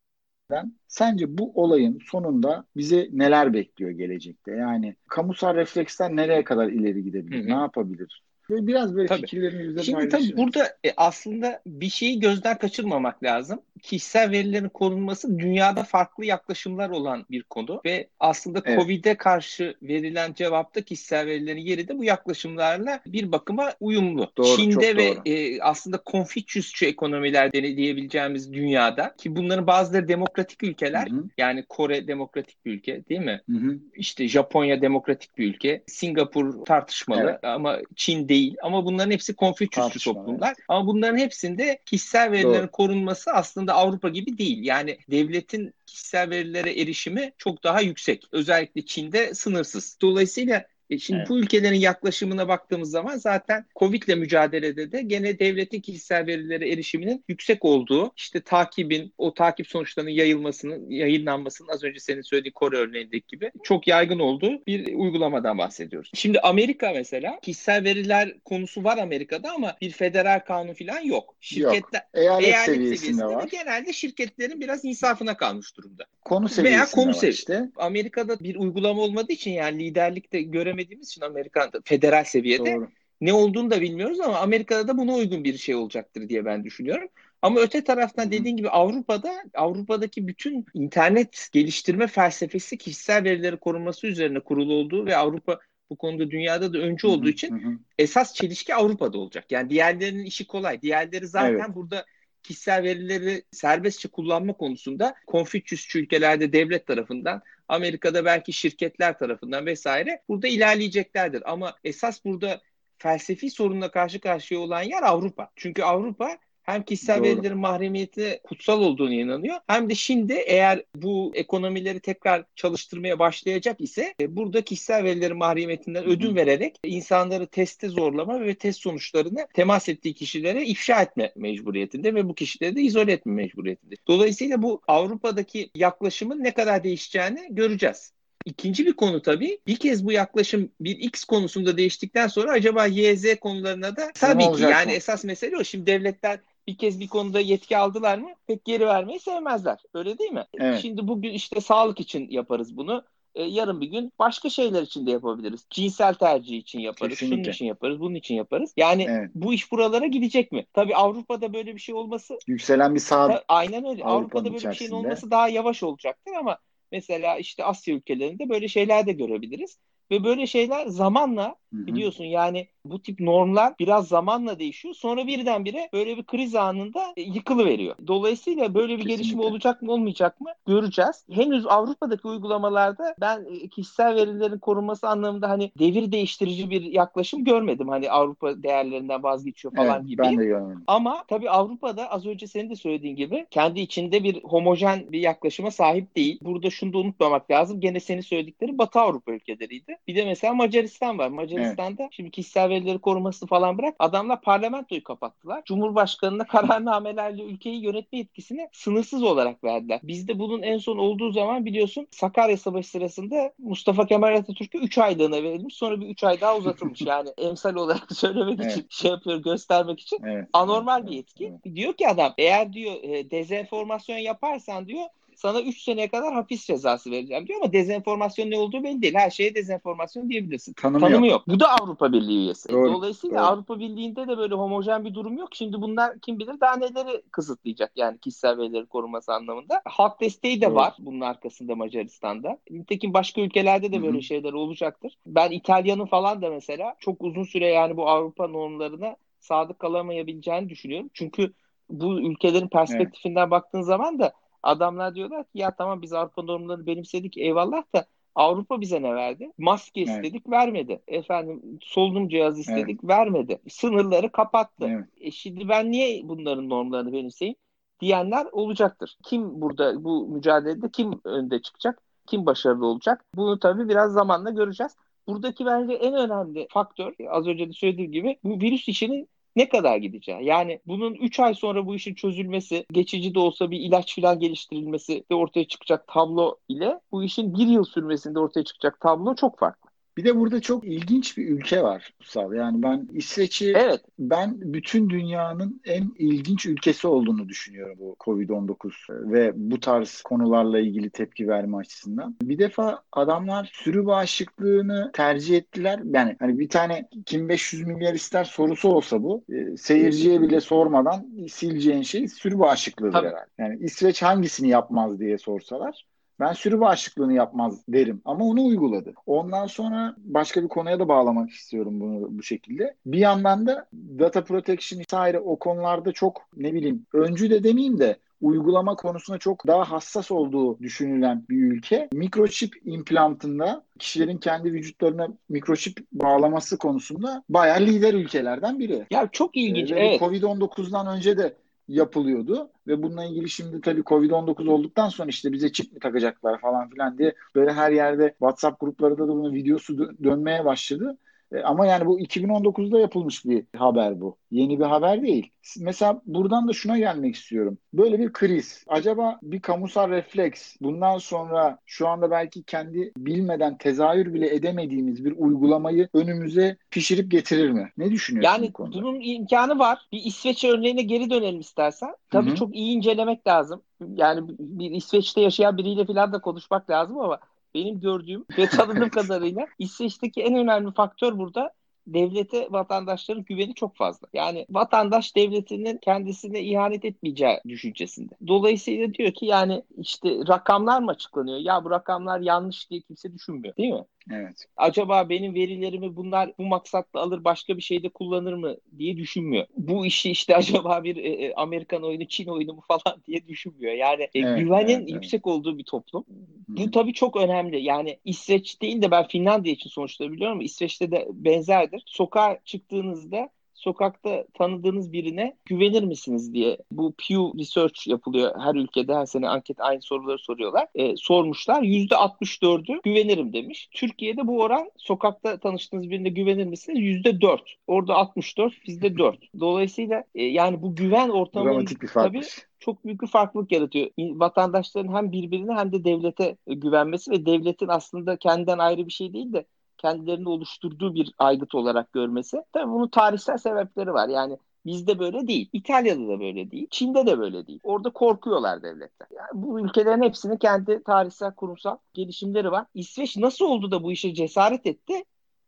[0.88, 4.52] Sence bu olayın sonunda bize neler bekliyor gelecekte?
[4.52, 7.40] Yani kamusal refleksler nereye kadar ileri gidebilir?
[7.40, 7.48] Hı hı.
[7.48, 8.24] Ne yapabilir?
[8.52, 9.22] Böyle biraz böyle tabii.
[9.22, 13.62] fikirlerini bize Şimdi tabii burada e, aslında bir şeyi gözden kaçırmamak lazım.
[13.82, 18.80] Kişisel verilerin korunması dünyada farklı yaklaşımlar olan bir konu ve aslında evet.
[18.80, 24.32] Covid'e karşı verilen cevapta kişisel verilerin yeri de bu yaklaşımlarla bir bakıma uyumlu.
[24.38, 25.22] Doğru, Çin'de ve doğru.
[25.26, 31.24] E, aslında Konfüçyüsçü ekonomiler diyebileceğimiz dünyada ki bunların bazıları demokratik ülkeler Hı-hı.
[31.38, 33.42] yani Kore demokratik bir ülke değil mi?
[33.50, 33.78] Hı-hı.
[33.96, 35.84] İşte Japonya demokratik bir ülke.
[35.88, 37.44] Singapur tartışmalı evet.
[37.44, 38.41] ama Çin değil.
[38.64, 40.48] Ama bunların hepsi Konfüçyüsçü toplumlar.
[40.48, 40.66] Evet.
[40.68, 42.72] Ama bunların hepsinde kişisel verilerin Doğru.
[42.72, 44.64] korunması aslında Avrupa gibi değil.
[44.64, 48.24] Yani devletin kişisel verilere erişimi çok daha yüksek.
[48.32, 49.98] Özellikle Çin'de sınırsız.
[50.02, 51.30] Dolayısıyla e şimdi evet.
[51.30, 57.24] bu ülkelerin yaklaşımına baktığımız zaman zaten Covid ile mücadelede de gene devletin kişisel verilere erişiminin
[57.28, 63.28] yüksek olduğu, işte takibin, o takip sonuçlarının yayılmasının, yayınlanmasının az önce senin söylediğin Kore örneğindeki
[63.28, 66.12] gibi çok yaygın olduğu bir uygulamadan bahsediyoruz.
[66.14, 71.36] Şimdi Amerika mesela kişisel veriler konusu var Amerika'da ama bir federal kanun falan yok.
[71.40, 72.02] Şirketler.
[72.14, 73.48] Eyalet, eyalet seviyesinde, seviyesinde var.
[73.52, 76.06] Genelde şirketlerin biraz insafına kalmış durumda.
[76.26, 77.70] Konu seviyesinde Veya konu var işte.
[77.76, 82.90] Amerika'da bir uygulama olmadığı için yani liderlikte göremediğimiz görmediğimiz için Amerika'da federal seviyede Doğru.
[83.22, 87.08] ne olduğunu da bilmiyoruz ama Amerika'da da buna uygun bir şey olacaktır diye ben düşünüyorum.
[87.42, 94.40] Ama öte taraftan dediğin gibi Avrupa'da Avrupa'daki bütün internet geliştirme felsefesi kişisel verileri korunması üzerine
[94.40, 99.46] kurulu olduğu ve Avrupa bu konuda dünyada da öncü olduğu için esas çelişki Avrupa'da olacak.
[99.52, 100.82] Yani diğerlerinin işi kolay.
[100.82, 101.76] Diğerleri zaten evet.
[101.76, 102.06] burada
[102.44, 107.42] kişisel verileri serbestçe kullanma konusunda Konfüçyüsçü ülkelerde devlet tarafından
[107.72, 111.52] Amerika'da belki şirketler tarafından vesaire burada ilerleyeceklerdir.
[111.52, 112.62] Ama esas burada
[112.98, 115.52] felsefi sorunla karşı karşıya olan yer Avrupa.
[115.56, 117.24] Çünkü Avrupa hem kişisel Doğru.
[117.24, 124.14] verilerin mahremiyeti kutsal olduğunu inanıyor hem de şimdi eğer bu ekonomileri tekrar çalıştırmaya başlayacak ise
[124.22, 130.14] e, burada kişisel verilerin mahremiyetinden ödün vererek insanları teste zorlama ve test sonuçlarını temas ettiği
[130.14, 133.96] kişilere ifşa etme mecburiyetinde ve bu kişileri de izole etme mecburiyetinde.
[134.08, 138.14] Dolayısıyla bu Avrupa'daki yaklaşımın ne kadar değişeceğini göreceğiz.
[138.46, 143.16] İkinci bir konu tabii bir kez bu yaklaşım bir X konusunda değiştikten sonra acaba Y,
[143.16, 144.92] Z konularına da tabii ki yani mı?
[144.92, 145.64] esas mesele o.
[145.64, 149.80] Şimdi devletler bir kez bir konuda yetki aldılar mı pek geri vermeyi sevmezler.
[149.94, 150.46] Öyle değil mi?
[150.60, 150.82] Evet.
[150.82, 153.04] Şimdi bugün işte sağlık için yaparız bunu.
[153.36, 155.66] Ee, yarın bir gün başka şeyler için de yapabiliriz.
[155.70, 157.20] Cinsel tercih için yaparız.
[157.20, 157.44] Kesinlikle.
[157.44, 158.00] Şunun için yaparız.
[158.00, 158.74] Bunun için yaparız.
[158.78, 159.32] Yani evet.
[159.36, 160.66] bu iş buralara gidecek mi?
[160.74, 164.04] Tabii Avrupa'da böyle bir şey olması yükselen bir sağ Aynen öyle.
[164.04, 164.72] Avrupa'da, Avrupa'da böyle içerisinde.
[164.72, 166.58] bir şeyin olması daha yavaş olacaktır ama
[166.92, 169.78] mesela işte Asya ülkelerinde böyle şeyler de görebiliriz.
[170.12, 171.88] Ve böyle şeyler zamanla Hı-hı.
[171.88, 174.94] biliyorsun yani bu tip normlar biraz zamanla değişiyor.
[174.94, 177.96] Sonra birdenbire böyle bir kriz anında e, yıkılıveriyor.
[178.08, 179.24] Dolayısıyla böyle bir Kesinlikle.
[179.24, 181.26] gelişme olacak mı olmayacak mı göreceğiz.
[181.32, 187.88] Henüz Avrupa'daki uygulamalarda ben e, kişisel verilerin korunması anlamında hani devir değiştirici bir yaklaşım görmedim.
[187.90, 190.22] Hani Avrupa değerlerinden vazgeçiyor falan evet, gibi.
[190.22, 190.84] Ben de görmedim.
[190.88, 195.72] Ama tabii Avrupa'da az önce senin de söylediğin gibi kendi içinde bir homojen bir yaklaşıma
[195.72, 196.40] sahip değil.
[196.42, 197.80] Burada şunu da unutmamak lazım.
[197.80, 199.98] Gene senin söyledikleri Batı Avrupa ülkeleriydi.
[200.08, 201.30] Bir de mesela Macaristan var.
[201.62, 202.14] Macaristan'da evet.
[202.14, 203.96] şimdi kişisel verileri koruması falan bırak.
[204.00, 205.62] Adamlar parlamentoyu kapattılar.
[205.66, 210.00] Cumhurbaşkanına kararnamelerle ülkeyi yönetme yetkisini sınırsız olarak verdiler.
[210.04, 215.44] Bizde bunun en son olduğu zaman biliyorsun Sakarya Savaşı sırasında Mustafa Kemal Atatürk'e 3 aylığına
[215.44, 215.76] verilmiş.
[215.76, 217.02] Sonra bir 3 ay daha uzatılmış.
[217.06, 218.72] yani emsal olarak söylemek evet.
[218.72, 220.20] için şey yapıyor göstermek için.
[220.26, 220.48] Evet.
[220.54, 221.46] Anormal bir yetki.
[221.46, 221.76] Evet.
[221.76, 225.06] Diyor ki adam eğer diyor e, dezenformasyon yaparsan diyor
[225.42, 229.14] sana 3 seneye kadar hapis cezası vereceğim diyor ama dezenformasyon ne olduğu belli değil.
[229.14, 230.74] Her şeye dezenformasyon diyebilirsin.
[230.74, 231.34] Tanımı, Tanımı yok.
[231.34, 231.44] yok.
[231.48, 232.70] Bu da Avrupa Birliği üyesi.
[232.70, 233.46] Doğru, Dolayısıyla doğru.
[233.46, 235.50] Avrupa Birliği'nde de böyle homojen bir durum yok.
[235.52, 239.82] Şimdi bunlar kim bilir daha neleri kısıtlayacak yani kişisel verileri korunması anlamında.
[239.86, 240.76] Halk desteği de doğru.
[240.76, 242.58] var bunun arkasında Macaristan'da.
[242.70, 244.24] Nitekim başka ülkelerde de böyle Hı-hı.
[244.24, 245.18] şeyler olacaktır.
[245.26, 251.10] Ben İtalya'nın falan da mesela çok uzun süre yani bu Avrupa normlarına sadık kalamayabileceğini düşünüyorum.
[251.14, 251.54] Çünkü
[251.90, 253.52] bu ülkelerin perspektifinden evet.
[253.52, 258.82] baktığın zaman da Adamlar diyorlar ki ya tamam biz Avrupa normlarını benimsedik eyvallah da Avrupa
[258.82, 259.52] bize ne verdi?
[259.58, 260.50] Maske istedik evet.
[260.50, 261.02] vermedi.
[261.08, 263.04] Efendim solunum cihazı istedik evet.
[263.04, 263.62] vermedi.
[263.70, 264.88] Sınırları kapattı.
[264.88, 265.06] Evet.
[265.18, 267.56] E şimdi ben niye bunların normlarını benimseyeyim?
[268.02, 269.18] Diyenler olacaktır.
[269.24, 272.02] Kim burada bu mücadelede kim önde çıkacak?
[272.28, 273.26] Kim başarılı olacak?
[273.36, 274.96] Bunu tabii biraz zamanla göreceğiz.
[275.28, 279.98] Buradaki bence en önemli faktör az önce de söylediğim gibi bu virüs işinin ne kadar
[279.98, 280.46] gideceği.
[280.46, 285.24] Yani bunun 3 ay sonra bu işin çözülmesi, geçici de olsa bir ilaç filan geliştirilmesi
[285.32, 289.81] de ortaya çıkacak tablo ile bu işin bir yıl sürmesinde ortaya çıkacak tablo çok farklı.
[290.18, 292.54] Bir de burada çok ilginç bir ülke var Ussal.
[292.54, 294.02] Yani ben İsveç'i evet.
[294.20, 301.10] ben bütün dünyanın en ilginç ülkesi olduğunu düşünüyorum bu Covid-19 ve bu tarz konularla ilgili
[301.10, 302.36] tepki verme açısından.
[302.42, 306.00] Bir defa adamlar sürü bağışıklığını tercih ettiler.
[306.14, 311.28] Yani hani bir tane kim 500 milyar ister sorusu olsa bu e, seyirciye bile sormadan
[311.50, 313.28] sileceğin şey sürü bağışıklığıdır Tabii.
[313.28, 313.50] herhalde.
[313.58, 316.11] Yani İsveç hangisini yapmaz diye sorsalar
[316.42, 319.14] ben sürü bağışıklığını yapmaz derim ama onu uyguladı.
[319.26, 322.96] Ondan sonra başka bir konuya da bağlamak istiyorum bunu bu şekilde.
[323.06, 328.18] Bir yandan da data protection vesaire o konularda çok ne bileyim öncü de demeyeyim de
[328.42, 332.10] uygulama konusunda çok daha hassas olduğu düşünülen bir ülke.
[332.14, 339.06] Mikroçip implantında kişilerin kendi vücutlarına mikroçip bağlaması konusunda bayağı lider ülkelerden biri.
[339.12, 339.92] Ya çok ilginç.
[339.92, 340.22] Ee, evet.
[340.22, 341.56] Covid-19'dan önce de
[341.88, 346.90] yapılıyordu ve bununla ilgili şimdi tabii Covid-19 olduktan sonra işte bize çip mi takacaklar falan
[346.90, 351.18] filan diye böyle her yerde WhatsApp gruplarında da bunun videosu dö- dönmeye başladı.
[351.52, 354.38] E, ama yani bu 2019'da yapılmış bir haber bu.
[354.52, 355.52] Yeni bir haber değil.
[355.80, 357.78] Mesela buradan da şuna gelmek istiyorum.
[357.94, 358.84] Böyle bir kriz.
[358.88, 365.34] Acaba bir kamusal refleks bundan sonra şu anda belki kendi bilmeden tezahür bile edemediğimiz bir
[365.38, 367.92] uygulamayı önümüze pişirip getirir mi?
[367.98, 368.98] Ne düşünüyorsun Yani bu konuda?
[368.98, 370.08] bunun imkanı var.
[370.12, 372.16] Bir İsveç örneğine geri dönelim istersen.
[372.30, 372.56] Tabii Hı hı.
[372.56, 373.84] çok iyi incelemek lazım.
[374.16, 377.40] Yani bir İsveç'te yaşayan biriyle falan da konuşmak lazım ama
[377.76, 381.74] benim gördüğüm ve tanıdığım kadarıyla İsveç'teki en önemli faktör burada
[382.08, 384.28] devlete vatandaşların güveni çok fazla.
[384.34, 388.34] Yani vatandaş devletinin kendisine ihanet etmeyeceği düşüncesinde.
[388.48, 391.58] Dolayısıyla diyor ki yani işte rakamlar mı açıklanıyor?
[391.58, 394.06] Ya bu rakamlar yanlış diye kimse düşünmüyor değil mi?
[394.32, 394.66] Evet.
[394.78, 399.68] Acaba benim verilerimi bunlar bu maksatla alır başka bir şeyde kullanır mı diye düşünmüyor.
[399.78, 403.94] Bu işi işte acaba bir e, Amerikan oyunu Çin oyunu mu falan diye düşünmüyor.
[403.94, 406.26] Yani e, Evet, güvenin evet, yüksek olduğu bir toplum.
[406.70, 406.76] Hı.
[406.78, 407.84] Bu tabii çok önemli.
[407.84, 412.04] Yani İsveç değil de ben Finlandiya için sonuçta biliyorum ama İsveç'te de benzerdir.
[412.06, 419.26] Sokağa çıktığınızda sokakta tanıdığınız birine güvenir misiniz diye bu Pew Research yapılıyor her ülkede her
[419.26, 420.88] sene anket aynı soruları soruyorlar.
[420.96, 423.90] E, sormuşlar %64'ü güvenirim demiş.
[423.94, 427.00] Türkiye'de bu oran sokakta tanıştığınız birine güvenir misiniz?
[427.00, 427.60] %4.
[427.88, 429.38] Orada 64 bizde 4.
[429.60, 432.42] Dolayısıyla e, yani bu güven ortamının tabii
[432.80, 434.10] çok büyük bir farklılık yaratıyor.
[434.18, 439.54] Vatandaşların hem birbirine hem de devlete güvenmesi ve devletin aslında kendinden ayrı bir şey değil
[439.54, 439.66] de
[440.02, 442.64] kendilerini oluşturduğu bir aygıt olarak görmesi.
[442.74, 444.30] Tabii bunun tarihsel sebepleri var.
[444.30, 445.70] Yani bizde böyle değil.
[445.74, 446.88] İtalya'da da böyle değil.
[446.90, 447.80] Çin'de de böyle değil.
[447.84, 449.28] Orada korkuyorlar devletten.
[449.38, 452.86] Yani bu ülkelerin hepsinin kendi tarihsel kurumsal gelişimleri var.
[452.94, 455.24] İsveç nasıl oldu da bu işe cesaret etti?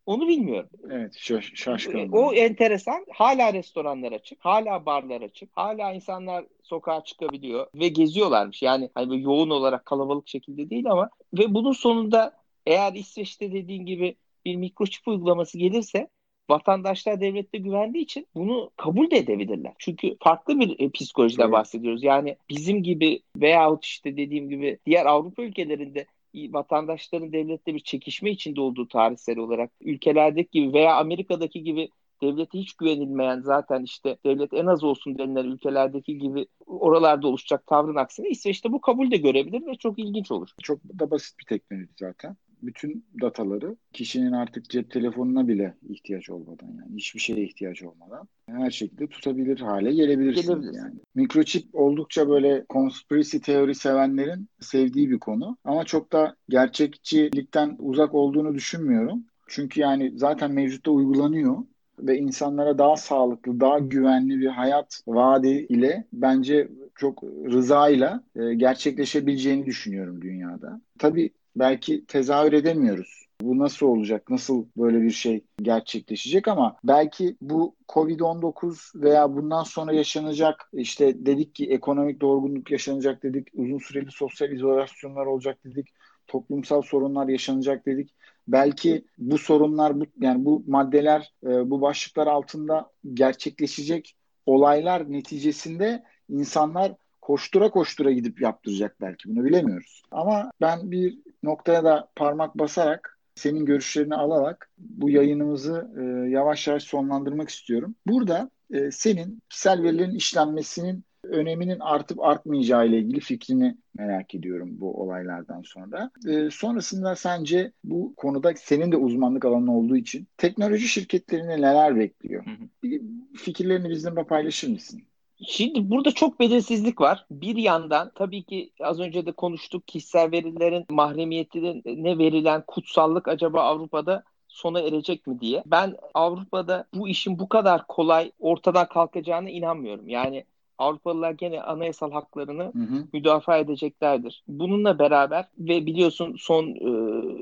[0.06, 0.70] Onu bilmiyorum.
[0.90, 2.08] Evet şaş şaşkın.
[2.12, 3.06] O enteresan.
[3.14, 4.44] Hala restoranlar açık.
[4.44, 5.50] Hala barlar açık.
[5.52, 8.62] Hala insanlar sokağa çıkabiliyor ve geziyorlarmış.
[8.62, 12.32] Yani hani böyle yoğun olarak kalabalık şekilde değil ama ve bunun sonunda
[12.66, 16.08] eğer İsveç'te dediğin gibi bir mikroçip uygulaması gelirse
[16.50, 19.72] vatandaşlar devlette güvendiği için bunu kabul de edebilirler.
[19.78, 21.52] Çünkü farklı bir e, psikolojiden Evet.
[21.52, 22.02] bahsediyoruz.
[22.02, 28.60] Yani bizim gibi veyahut işte dediğim gibi diğer Avrupa ülkelerinde vatandaşların devlette bir çekişme içinde
[28.60, 31.88] olduğu tarihsel olarak ülkelerdeki gibi veya Amerika'daki gibi
[32.22, 37.96] devlete hiç güvenilmeyen zaten işte devlet en az olsun denilen ülkelerdeki gibi oralarda oluşacak tavrın
[37.96, 40.48] aksine İsveç'te bu kabul de görebilir ve çok ilginç olur.
[40.62, 42.36] Çok da basit bir teknoloji zaten.
[42.66, 48.70] Bütün dataları kişinin artık cep telefonuna bile ihtiyaç olmadan yani hiçbir şeye ihtiyaç olmadan her
[48.70, 50.78] şekilde tutabilir hale gelebilirsiniz Gelebilirsin.
[50.78, 50.94] yani.
[51.14, 58.54] Mikroçip oldukça böyle conspiracy teori sevenlerin sevdiği bir konu ama çok da gerçekçilikten uzak olduğunu
[58.54, 59.24] düşünmüyorum.
[59.46, 61.56] Çünkü yani zaten mevcutta uygulanıyor
[61.98, 69.66] ve insanlara daha sağlıklı, daha güvenli bir hayat vaadi ile bence çok rızayla e, gerçekleşebileceğini
[69.66, 70.80] düşünüyorum dünyada.
[70.98, 73.24] Tabii belki tezahür edemiyoruz.
[73.40, 74.30] Bu nasıl olacak?
[74.30, 81.54] Nasıl böyle bir şey gerçekleşecek ama belki bu Covid-19 veya bundan sonra yaşanacak işte dedik
[81.54, 83.48] ki ekonomik doğruluk yaşanacak dedik.
[83.54, 85.88] Uzun süreli sosyal izolasyonlar olacak dedik.
[86.26, 88.14] Toplumsal sorunlar yaşanacak dedik.
[88.48, 96.92] Belki bu sorunlar bu yani bu maddeler e, bu başlıklar altında gerçekleşecek olaylar neticesinde insanlar
[97.24, 100.02] koştura koştura gidip yaptıracak belki bunu bilemiyoruz.
[100.10, 106.82] Ama ben bir noktaya da parmak basarak senin görüşlerini alarak bu yayınımızı e, yavaş yavaş
[106.82, 107.94] sonlandırmak istiyorum.
[108.06, 115.02] Burada e, senin kişisel verilerin işlenmesinin öneminin artıp artmayacağı ile ilgili fikrini merak ediyorum bu
[115.02, 116.10] olaylardan sonra.
[116.28, 122.46] E, sonrasında sence bu konuda senin de uzmanlık alanın olduğu için teknoloji şirketlerini neler bekliyor?
[122.46, 122.98] Hı hı.
[123.36, 125.02] Fikirlerini bizimle paylaşır mısın?
[125.46, 127.26] Şimdi burada çok belirsizlik var.
[127.30, 134.24] Bir yandan tabii ki az önce de konuştuk kişisel verilerin mahremiyetine verilen kutsallık acaba Avrupa'da
[134.48, 135.62] sona erecek mi diye.
[135.66, 140.08] Ben Avrupa'da bu işin bu kadar kolay ortadan kalkacağına inanmıyorum.
[140.08, 140.44] Yani
[140.78, 143.06] Avrupalılar gene anayasal haklarını hı hı.
[143.12, 144.42] müdafaa edeceklerdir.
[144.48, 146.90] Bununla beraber ve biliyorsun son e,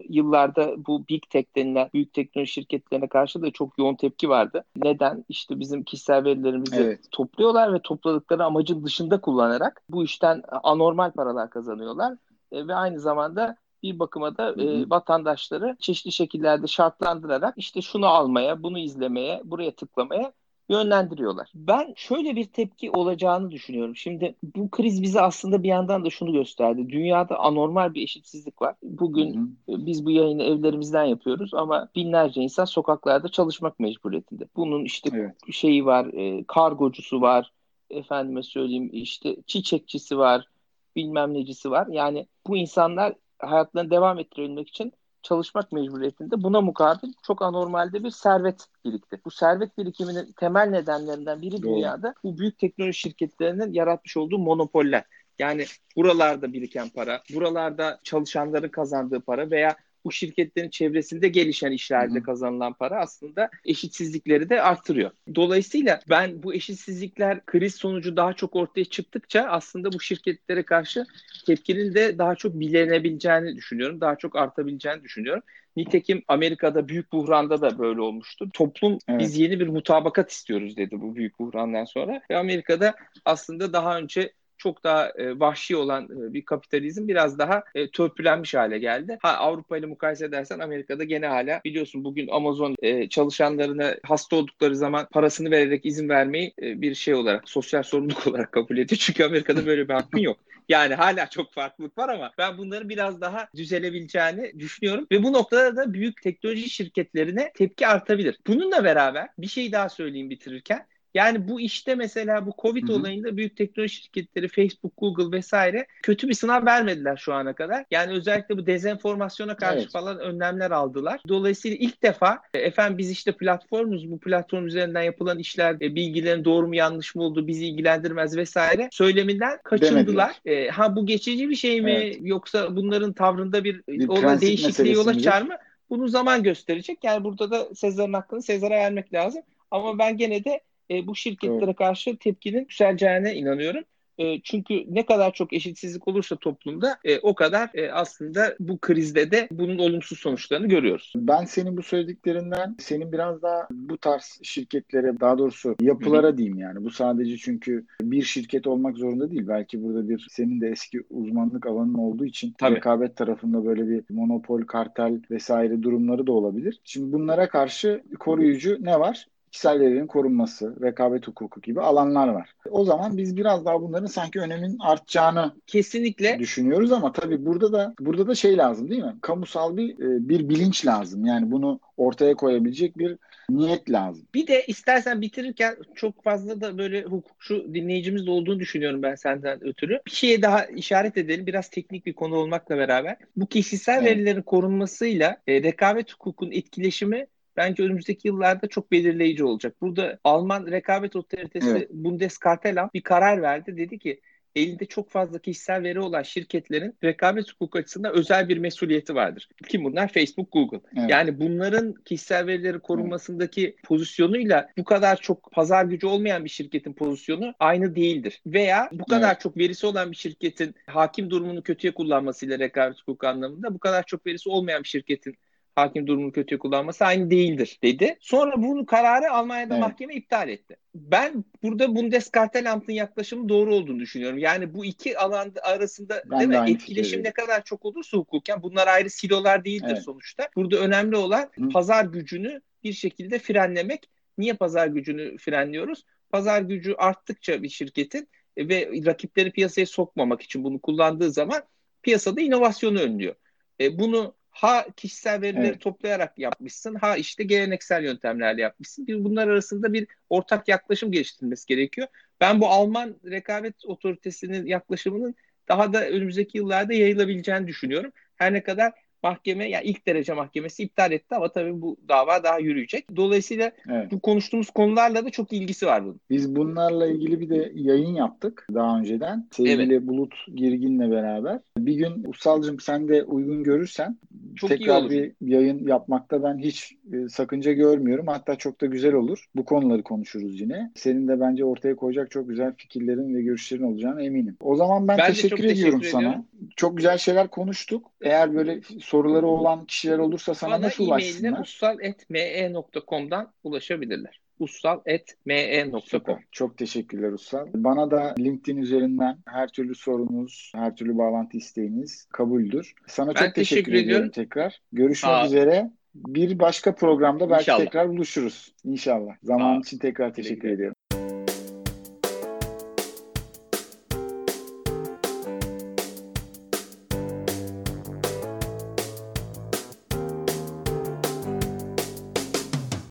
[0.09, 4.65] yıllarda bu Big Tech denilen büyük teknoloji şirketlerine karşı da çok yoğun tepki vardı.
[4.77, 5.25] Neden?
[5.29, 7.01] İşte bizim kişisel verilerimizi evet.
[7.11, 12.17] topluyorlar ve topladıkları amacın dışında kullanarak bu işten anormal paralar kazanıyorlar.
[12.53, 18.63] E, ve aynı zamanda bir bakıma da e, vatandaşları çeşitli şekillerde şartlandırarak işte şunu almaya,
[18.63, 20.33] bunu izlemeye, buraya tıklamaya
[20.69, 21.53] yönlendiriyorlar.
[21.55, 23.97] Ben şöyle bir tepki olacağını düşünüyorum.
[23.97, 26.89] Şimdi bu kriz bize aslında bir yandan da şunu gösterdi.
[26.89, 28.75] Dünyada anormal bir eşitsizlik var.
[28.83, 29.87] Bugün hı hı.
[29.87, 34.45] biz bu yayını evlerimizden yapıyoruz ama binlerce insan sokaklarda çalışmak mecburiyetinde.
[34.57, 35.35] Bunun işte evet.
[35.53, 37.53] şeyi var, e, kargocusu var,
[37.91, 40.47] efendime söyleyeyim işte çiçekçisi var,
[40.97, 41.87] bilmem necisi var.
[41.91, 46.43] Yani bu insanlar hayatlarını devam ettirebilmek için çalışmak mecburiyetinde.
[46.43, 49.21] Buna mukabil çok anormalde bir servet birikti.
[49.25, 51.63] Bu servet birikiminin temel nedenlerinden biri Doğru.
[51.63, 55.05] dünyada bu büyük teknoloji şirketlerinin yaratmış olduğu monopoller.
[55.39, 55.65] Yani
[55.97, 62.23] buralarda biriken para, buralarda çalışanların kazandığı para veya bu şirketlerin çevresinde gelişen işlerde Hı-hı.
[62.23, 65.11] kazanılan para aslında eşitsizlikleri de artırıyor.
[65.35, 71.07] Dolayısıyla ben bu eşitsizlikler kriz sonucu daha çok ortaya çıktıkça aslında bu şirketlere karşı
[71.47, 74.01] tepkinin de daha çok bilenebileceğini düşünüyorum.
[74.01, 75.43] Daha çok artabileceğini düşünüyorum.
[75.77, 78.51] Nitekim Amerika'da büyük buhranda da böyle olmuştu.
[78.55, 79.21] Toplum evet.
[79.21, 82.21] biz yeni bir mutabakat istiyoruz dedi bu büyük buhrandan sonra.
[82.31, 84.33] Ve Amerika'da aslında daha önce
[84.63, 89.19] çok daha e, vahşi olan e, bir kapitalizm biraz daha e, törpülenmiş hale geldi.
[89.23, 94.77] Ha Avrupa ile mukayese edersen Amerika'da gene hala biliyorsun bugün Amazon e, çalışanlarına hasta oldukları
[94.77, 98.99] zaman parasını vererek izin vermeyi e, bir şey olarak sosyal sorumluluk olarak kabul ediyor.
[98.99, 100.37] Çünkü Amerika'da böyle bir hakkın yok.
[100.69, 105.07] Yani hala çok farklılık var ama ben bunların biraz daha düzelebileceğini düşünüyorum.
[105.13, 108.39] Ve bu noktada da büyük teknoloji şirketlerine tepki artabilir.
[108.47, 110.87] Bununla beraber bir şey daha söyleyeyim bitirirken.
[111.15, 112.97] Yani bu işte mesela bu Covid Hı-hı.
[112.97, 117.85] olayında büyük teknoloji şirketleri Facebook, Google vesaire kötü bir sınav vermediler şu ana kadar.
[117.91, 119.93] Yani özellikle bu dezenformasyona karşı evet.
[119.93, 121.21] falan önlemler aldılar.
[121.29, 126.45] Dolayısıyla ilk defa e, efendim biz işte platformuz bu platform üzerinden yapılan işler e, bilgilerin
[126.45, 130.35] doğru mu yanlış mı olduğu bizi ilgilendirmez vesaire söyleminden kaçındılar.
[130.45, 132.19] E, ha bu geçici bir şey mi evet.
[132.21, 135.55] yoksa bunların tavrında bir, bir ona değişikliğe yol açar mı?
[135.91, 137.05] Bunu zaman gösterecek.
[137.05, 139.43] Yani burada da Sezar'ın hakkını Sezar'a vermek lazım.
[139.71, 140.61] Ama ben gene de
[140.93, 141.77] e, bu şirketlere evet.
[141.77, 143.85] karşı tepkinin yükseleceğine inanıyorum.
[144.19, 149.31] E, çünkü ne kadar çok eşitsizlik olursa toplumda e, o kadar e, aslında bu krizde
[149.31, 151.13] de bunun olumsuz sonuçlarını görüyoruz.
[151.17, 156.39] Ben senin bu söylediklerinden senin biraz daha bu tarz şirketlere daha doğrusu yapılara Hı-hı.
[156.39, 156.85] diyeyim yani.
[156.85, 159.49] Bu sadece çünkü bir şirket olmak zorunda değil.
[159.49, 162.77] Belki burada bir senin de eski uzmanlık alanın olduğu için Tabii.
[162.77, 166.81] rekabet tarafında böyle bir monopol, kartel vesaire durumları da olabilir.
[166.85, 169.27] Şimdi bunlara karşı koruyucu ne var?
[169.53, 172.55] Kişisel verilerin korunması, rekabet hukuku gibi alanlar var.
[172.71, 177.95] O zaman biz biraz daha bunların sanki önemin artacağını kesinlikle düşünüyoruz ama tabii burada da
[178.01, 179.17] burada da şey lazım değil mi?
[179.21, 181.25] Kamusal bir e, bir bilinç lazım.
[181.25, 183.19] Yani bunu ortaya koyabilecek bir
[183.51, 184.27] niyet lazım.
[184.35, 189.65] Bir de istersen bitirirken çok fazla da böyle hukukçu dinleyicimiz de olduğunu düşünüyorum ben senden
[189.65, 190.01] ötürü.
[190.07, 191.47] Bir şeye daha işaret edelim.
[191.47, 193.17] Biraz teknik bir konu olmakla beraber.
[193.37, 194.11] Bu kişisel evet.
[194.11, 199.77] verilerin korunmasıyla e, rekabet hukukun etkileşimi bence önümüzdeki yıllarda çok belirleyici olacak.
[199.81, 201.91] Burada Alman rekabet otoritesi evet.
[201.91, 203.77] Bundeskartellamt bir karar verdi.
[203.77, 204.21] Dedi ki
[204.57, 209.49] elinde çok fazla kişisel veri olan şirketlerin rekabet hukuku açısından özel bir mesuliyeti vardır.
[209.69, 210.09] Kim bunlar?
[210.09, 210.81] Facebook, Google.
[210.97, 211.11] Evet.
[211.11, 213.83] Yani bunların kişisel verileri korunmasındaki evet.
[213.83, 218.43] pozisyonuyla bu kadar çok pazar gücü olmayan bir şirketin pozisyonu aynı değildir.
[218.47, 219.41] Veya bu kadar evet.
[219.41, 224.27] çok verisi olan bir şirketin hakim durumunu kötüye kullanmasıyla rekabet hukuku anlamında bu kadar çok
[224.27, 225.37] verisi olmayan bir şirketin
[225.75, 228.17] hakim durumunu kötüye kullanması aynı değildir dedi.
[228.21, 229.83] Sonra bunu kararı Almanya'da evet.
[229.83, 230.77] mahkeme iptal etti.
[230.95, 234.39] Ben burada Bundeskartellamt'ın yaklaşımı doğru olduğunu düşünüyorum.
[234.39, 236.71] Yani bu iki alan arasında ben değil mi?
[236.71, 237.25] etkileşim fikirdim.
[237.25, 240.03] ne kadar çok olursa hukuken bunlar ayrı silolar değildir evet.
[240.03, 240.49] sonuçta.
[240.57, 241.69] Burada önemli olan Hı.
[241.69, 244.11] pazar gücünü bir şekilde frenlemek.
[244.39, 246.05] Niye pazar gücünü frenliyoruz?
[246.31, 251.63] Pazar gücü arttıkça bir şirketin ve rakipleri piyasaya sokmamak için bunu kullandığı zaman
[252.03, 253.35] piyasada inovasyonu önlüyor.
[253.81, 255.81] E, bunu ha kişisel verileri evet.
[255.81, 259.07] toplayarak yapmışsın ha işte geleneksel yöntemlerle yapmışsın.
[259.07, 262.09] Bir bunlar arasında bir ortak yaklaşım geliştirilmesi gerekiyor.
[262.41, 265.35] Ben bu Alman rekabet otoritesinin yaklaşımının
[265.69, 268.13] daha da önümüzdeki yıllarda yayılabileceğini düşünüyorum.
[268.37, 272.59] Her ne kadar mahkeme yani ilk derece mahkemesi iptal etti ama tabii bu dava daha
[272.59, 273.17] yürüyecek.
[273.17, 274.13] Dolayısıyla evet.
[274.13, 276.21] bu konuştuğumuz konularla da çok ilgisi var bunun.
[276.31, 279.49] Biz bunlarla ilgili bir de yayın yaptık daha önceden.
[279.51, 280.07] Sevgili evet.
[280.07, 281.59] Bulut Girgin'le beraber.
[281.79, 284.19] Bir gün Ussal'cığım sen de uygun görürsen
[284.57, 288.27] Çok iyi tekrar bir yayın yapmakta ben hiç e, sakınca görmüyorum.
[288.27, 289.45] Hatta çok da güzel olur.
[289.55, 290.93] Bu konuları konuşuruz yine.
[290.95, 294.57] Senin de bence ortaya koyacak çok güzel fikirlerin ve görüşlerin olacağına eminim.
[294.61, 296.23] O zaman ben, Ben teşekkür çok teşekkür ediyorum sana.
[296.23, 296.47] ediyorum.
[296.77, 298.11] Çok güzel şeyler konuştuk.
[298.23, 298.81] Eğer böyle
[299.13, 301.61] soruları olan kişiler olursa sana Bana nasıl ulaşsınlar?
[301.61, 304.41] ussal.me.com'dan ulaşabilirler.
[304.59, 306.45] ussal.me.com Süper.
[306.53, 307.67] Çok teşekkürler Ussal.
[307.75, 312.95] Bana da LinkedIn üzerinden her türlü sorunuz, her türlü bağlantı isteğiniz kabuldür.
[313.07, 314.31] Sana Ben çok teşekkür, teşekkür ediyorum ediyorum.
[314.31, 314.81] tekrar.
[314.93, 315.47] Görüşmek ol.
[315.47, 315.91] üzere.
[316.15, 317.85] Bir başka programda belki İnşallah.
[317.85, 318.75] tekrar buluşuruz.
[318.85, 319.35] İnşallah.
[319.43, 319.81] Zaman ol.
[319.81, 320.95] için tekrar teşekkür Teşekkür ediyorum.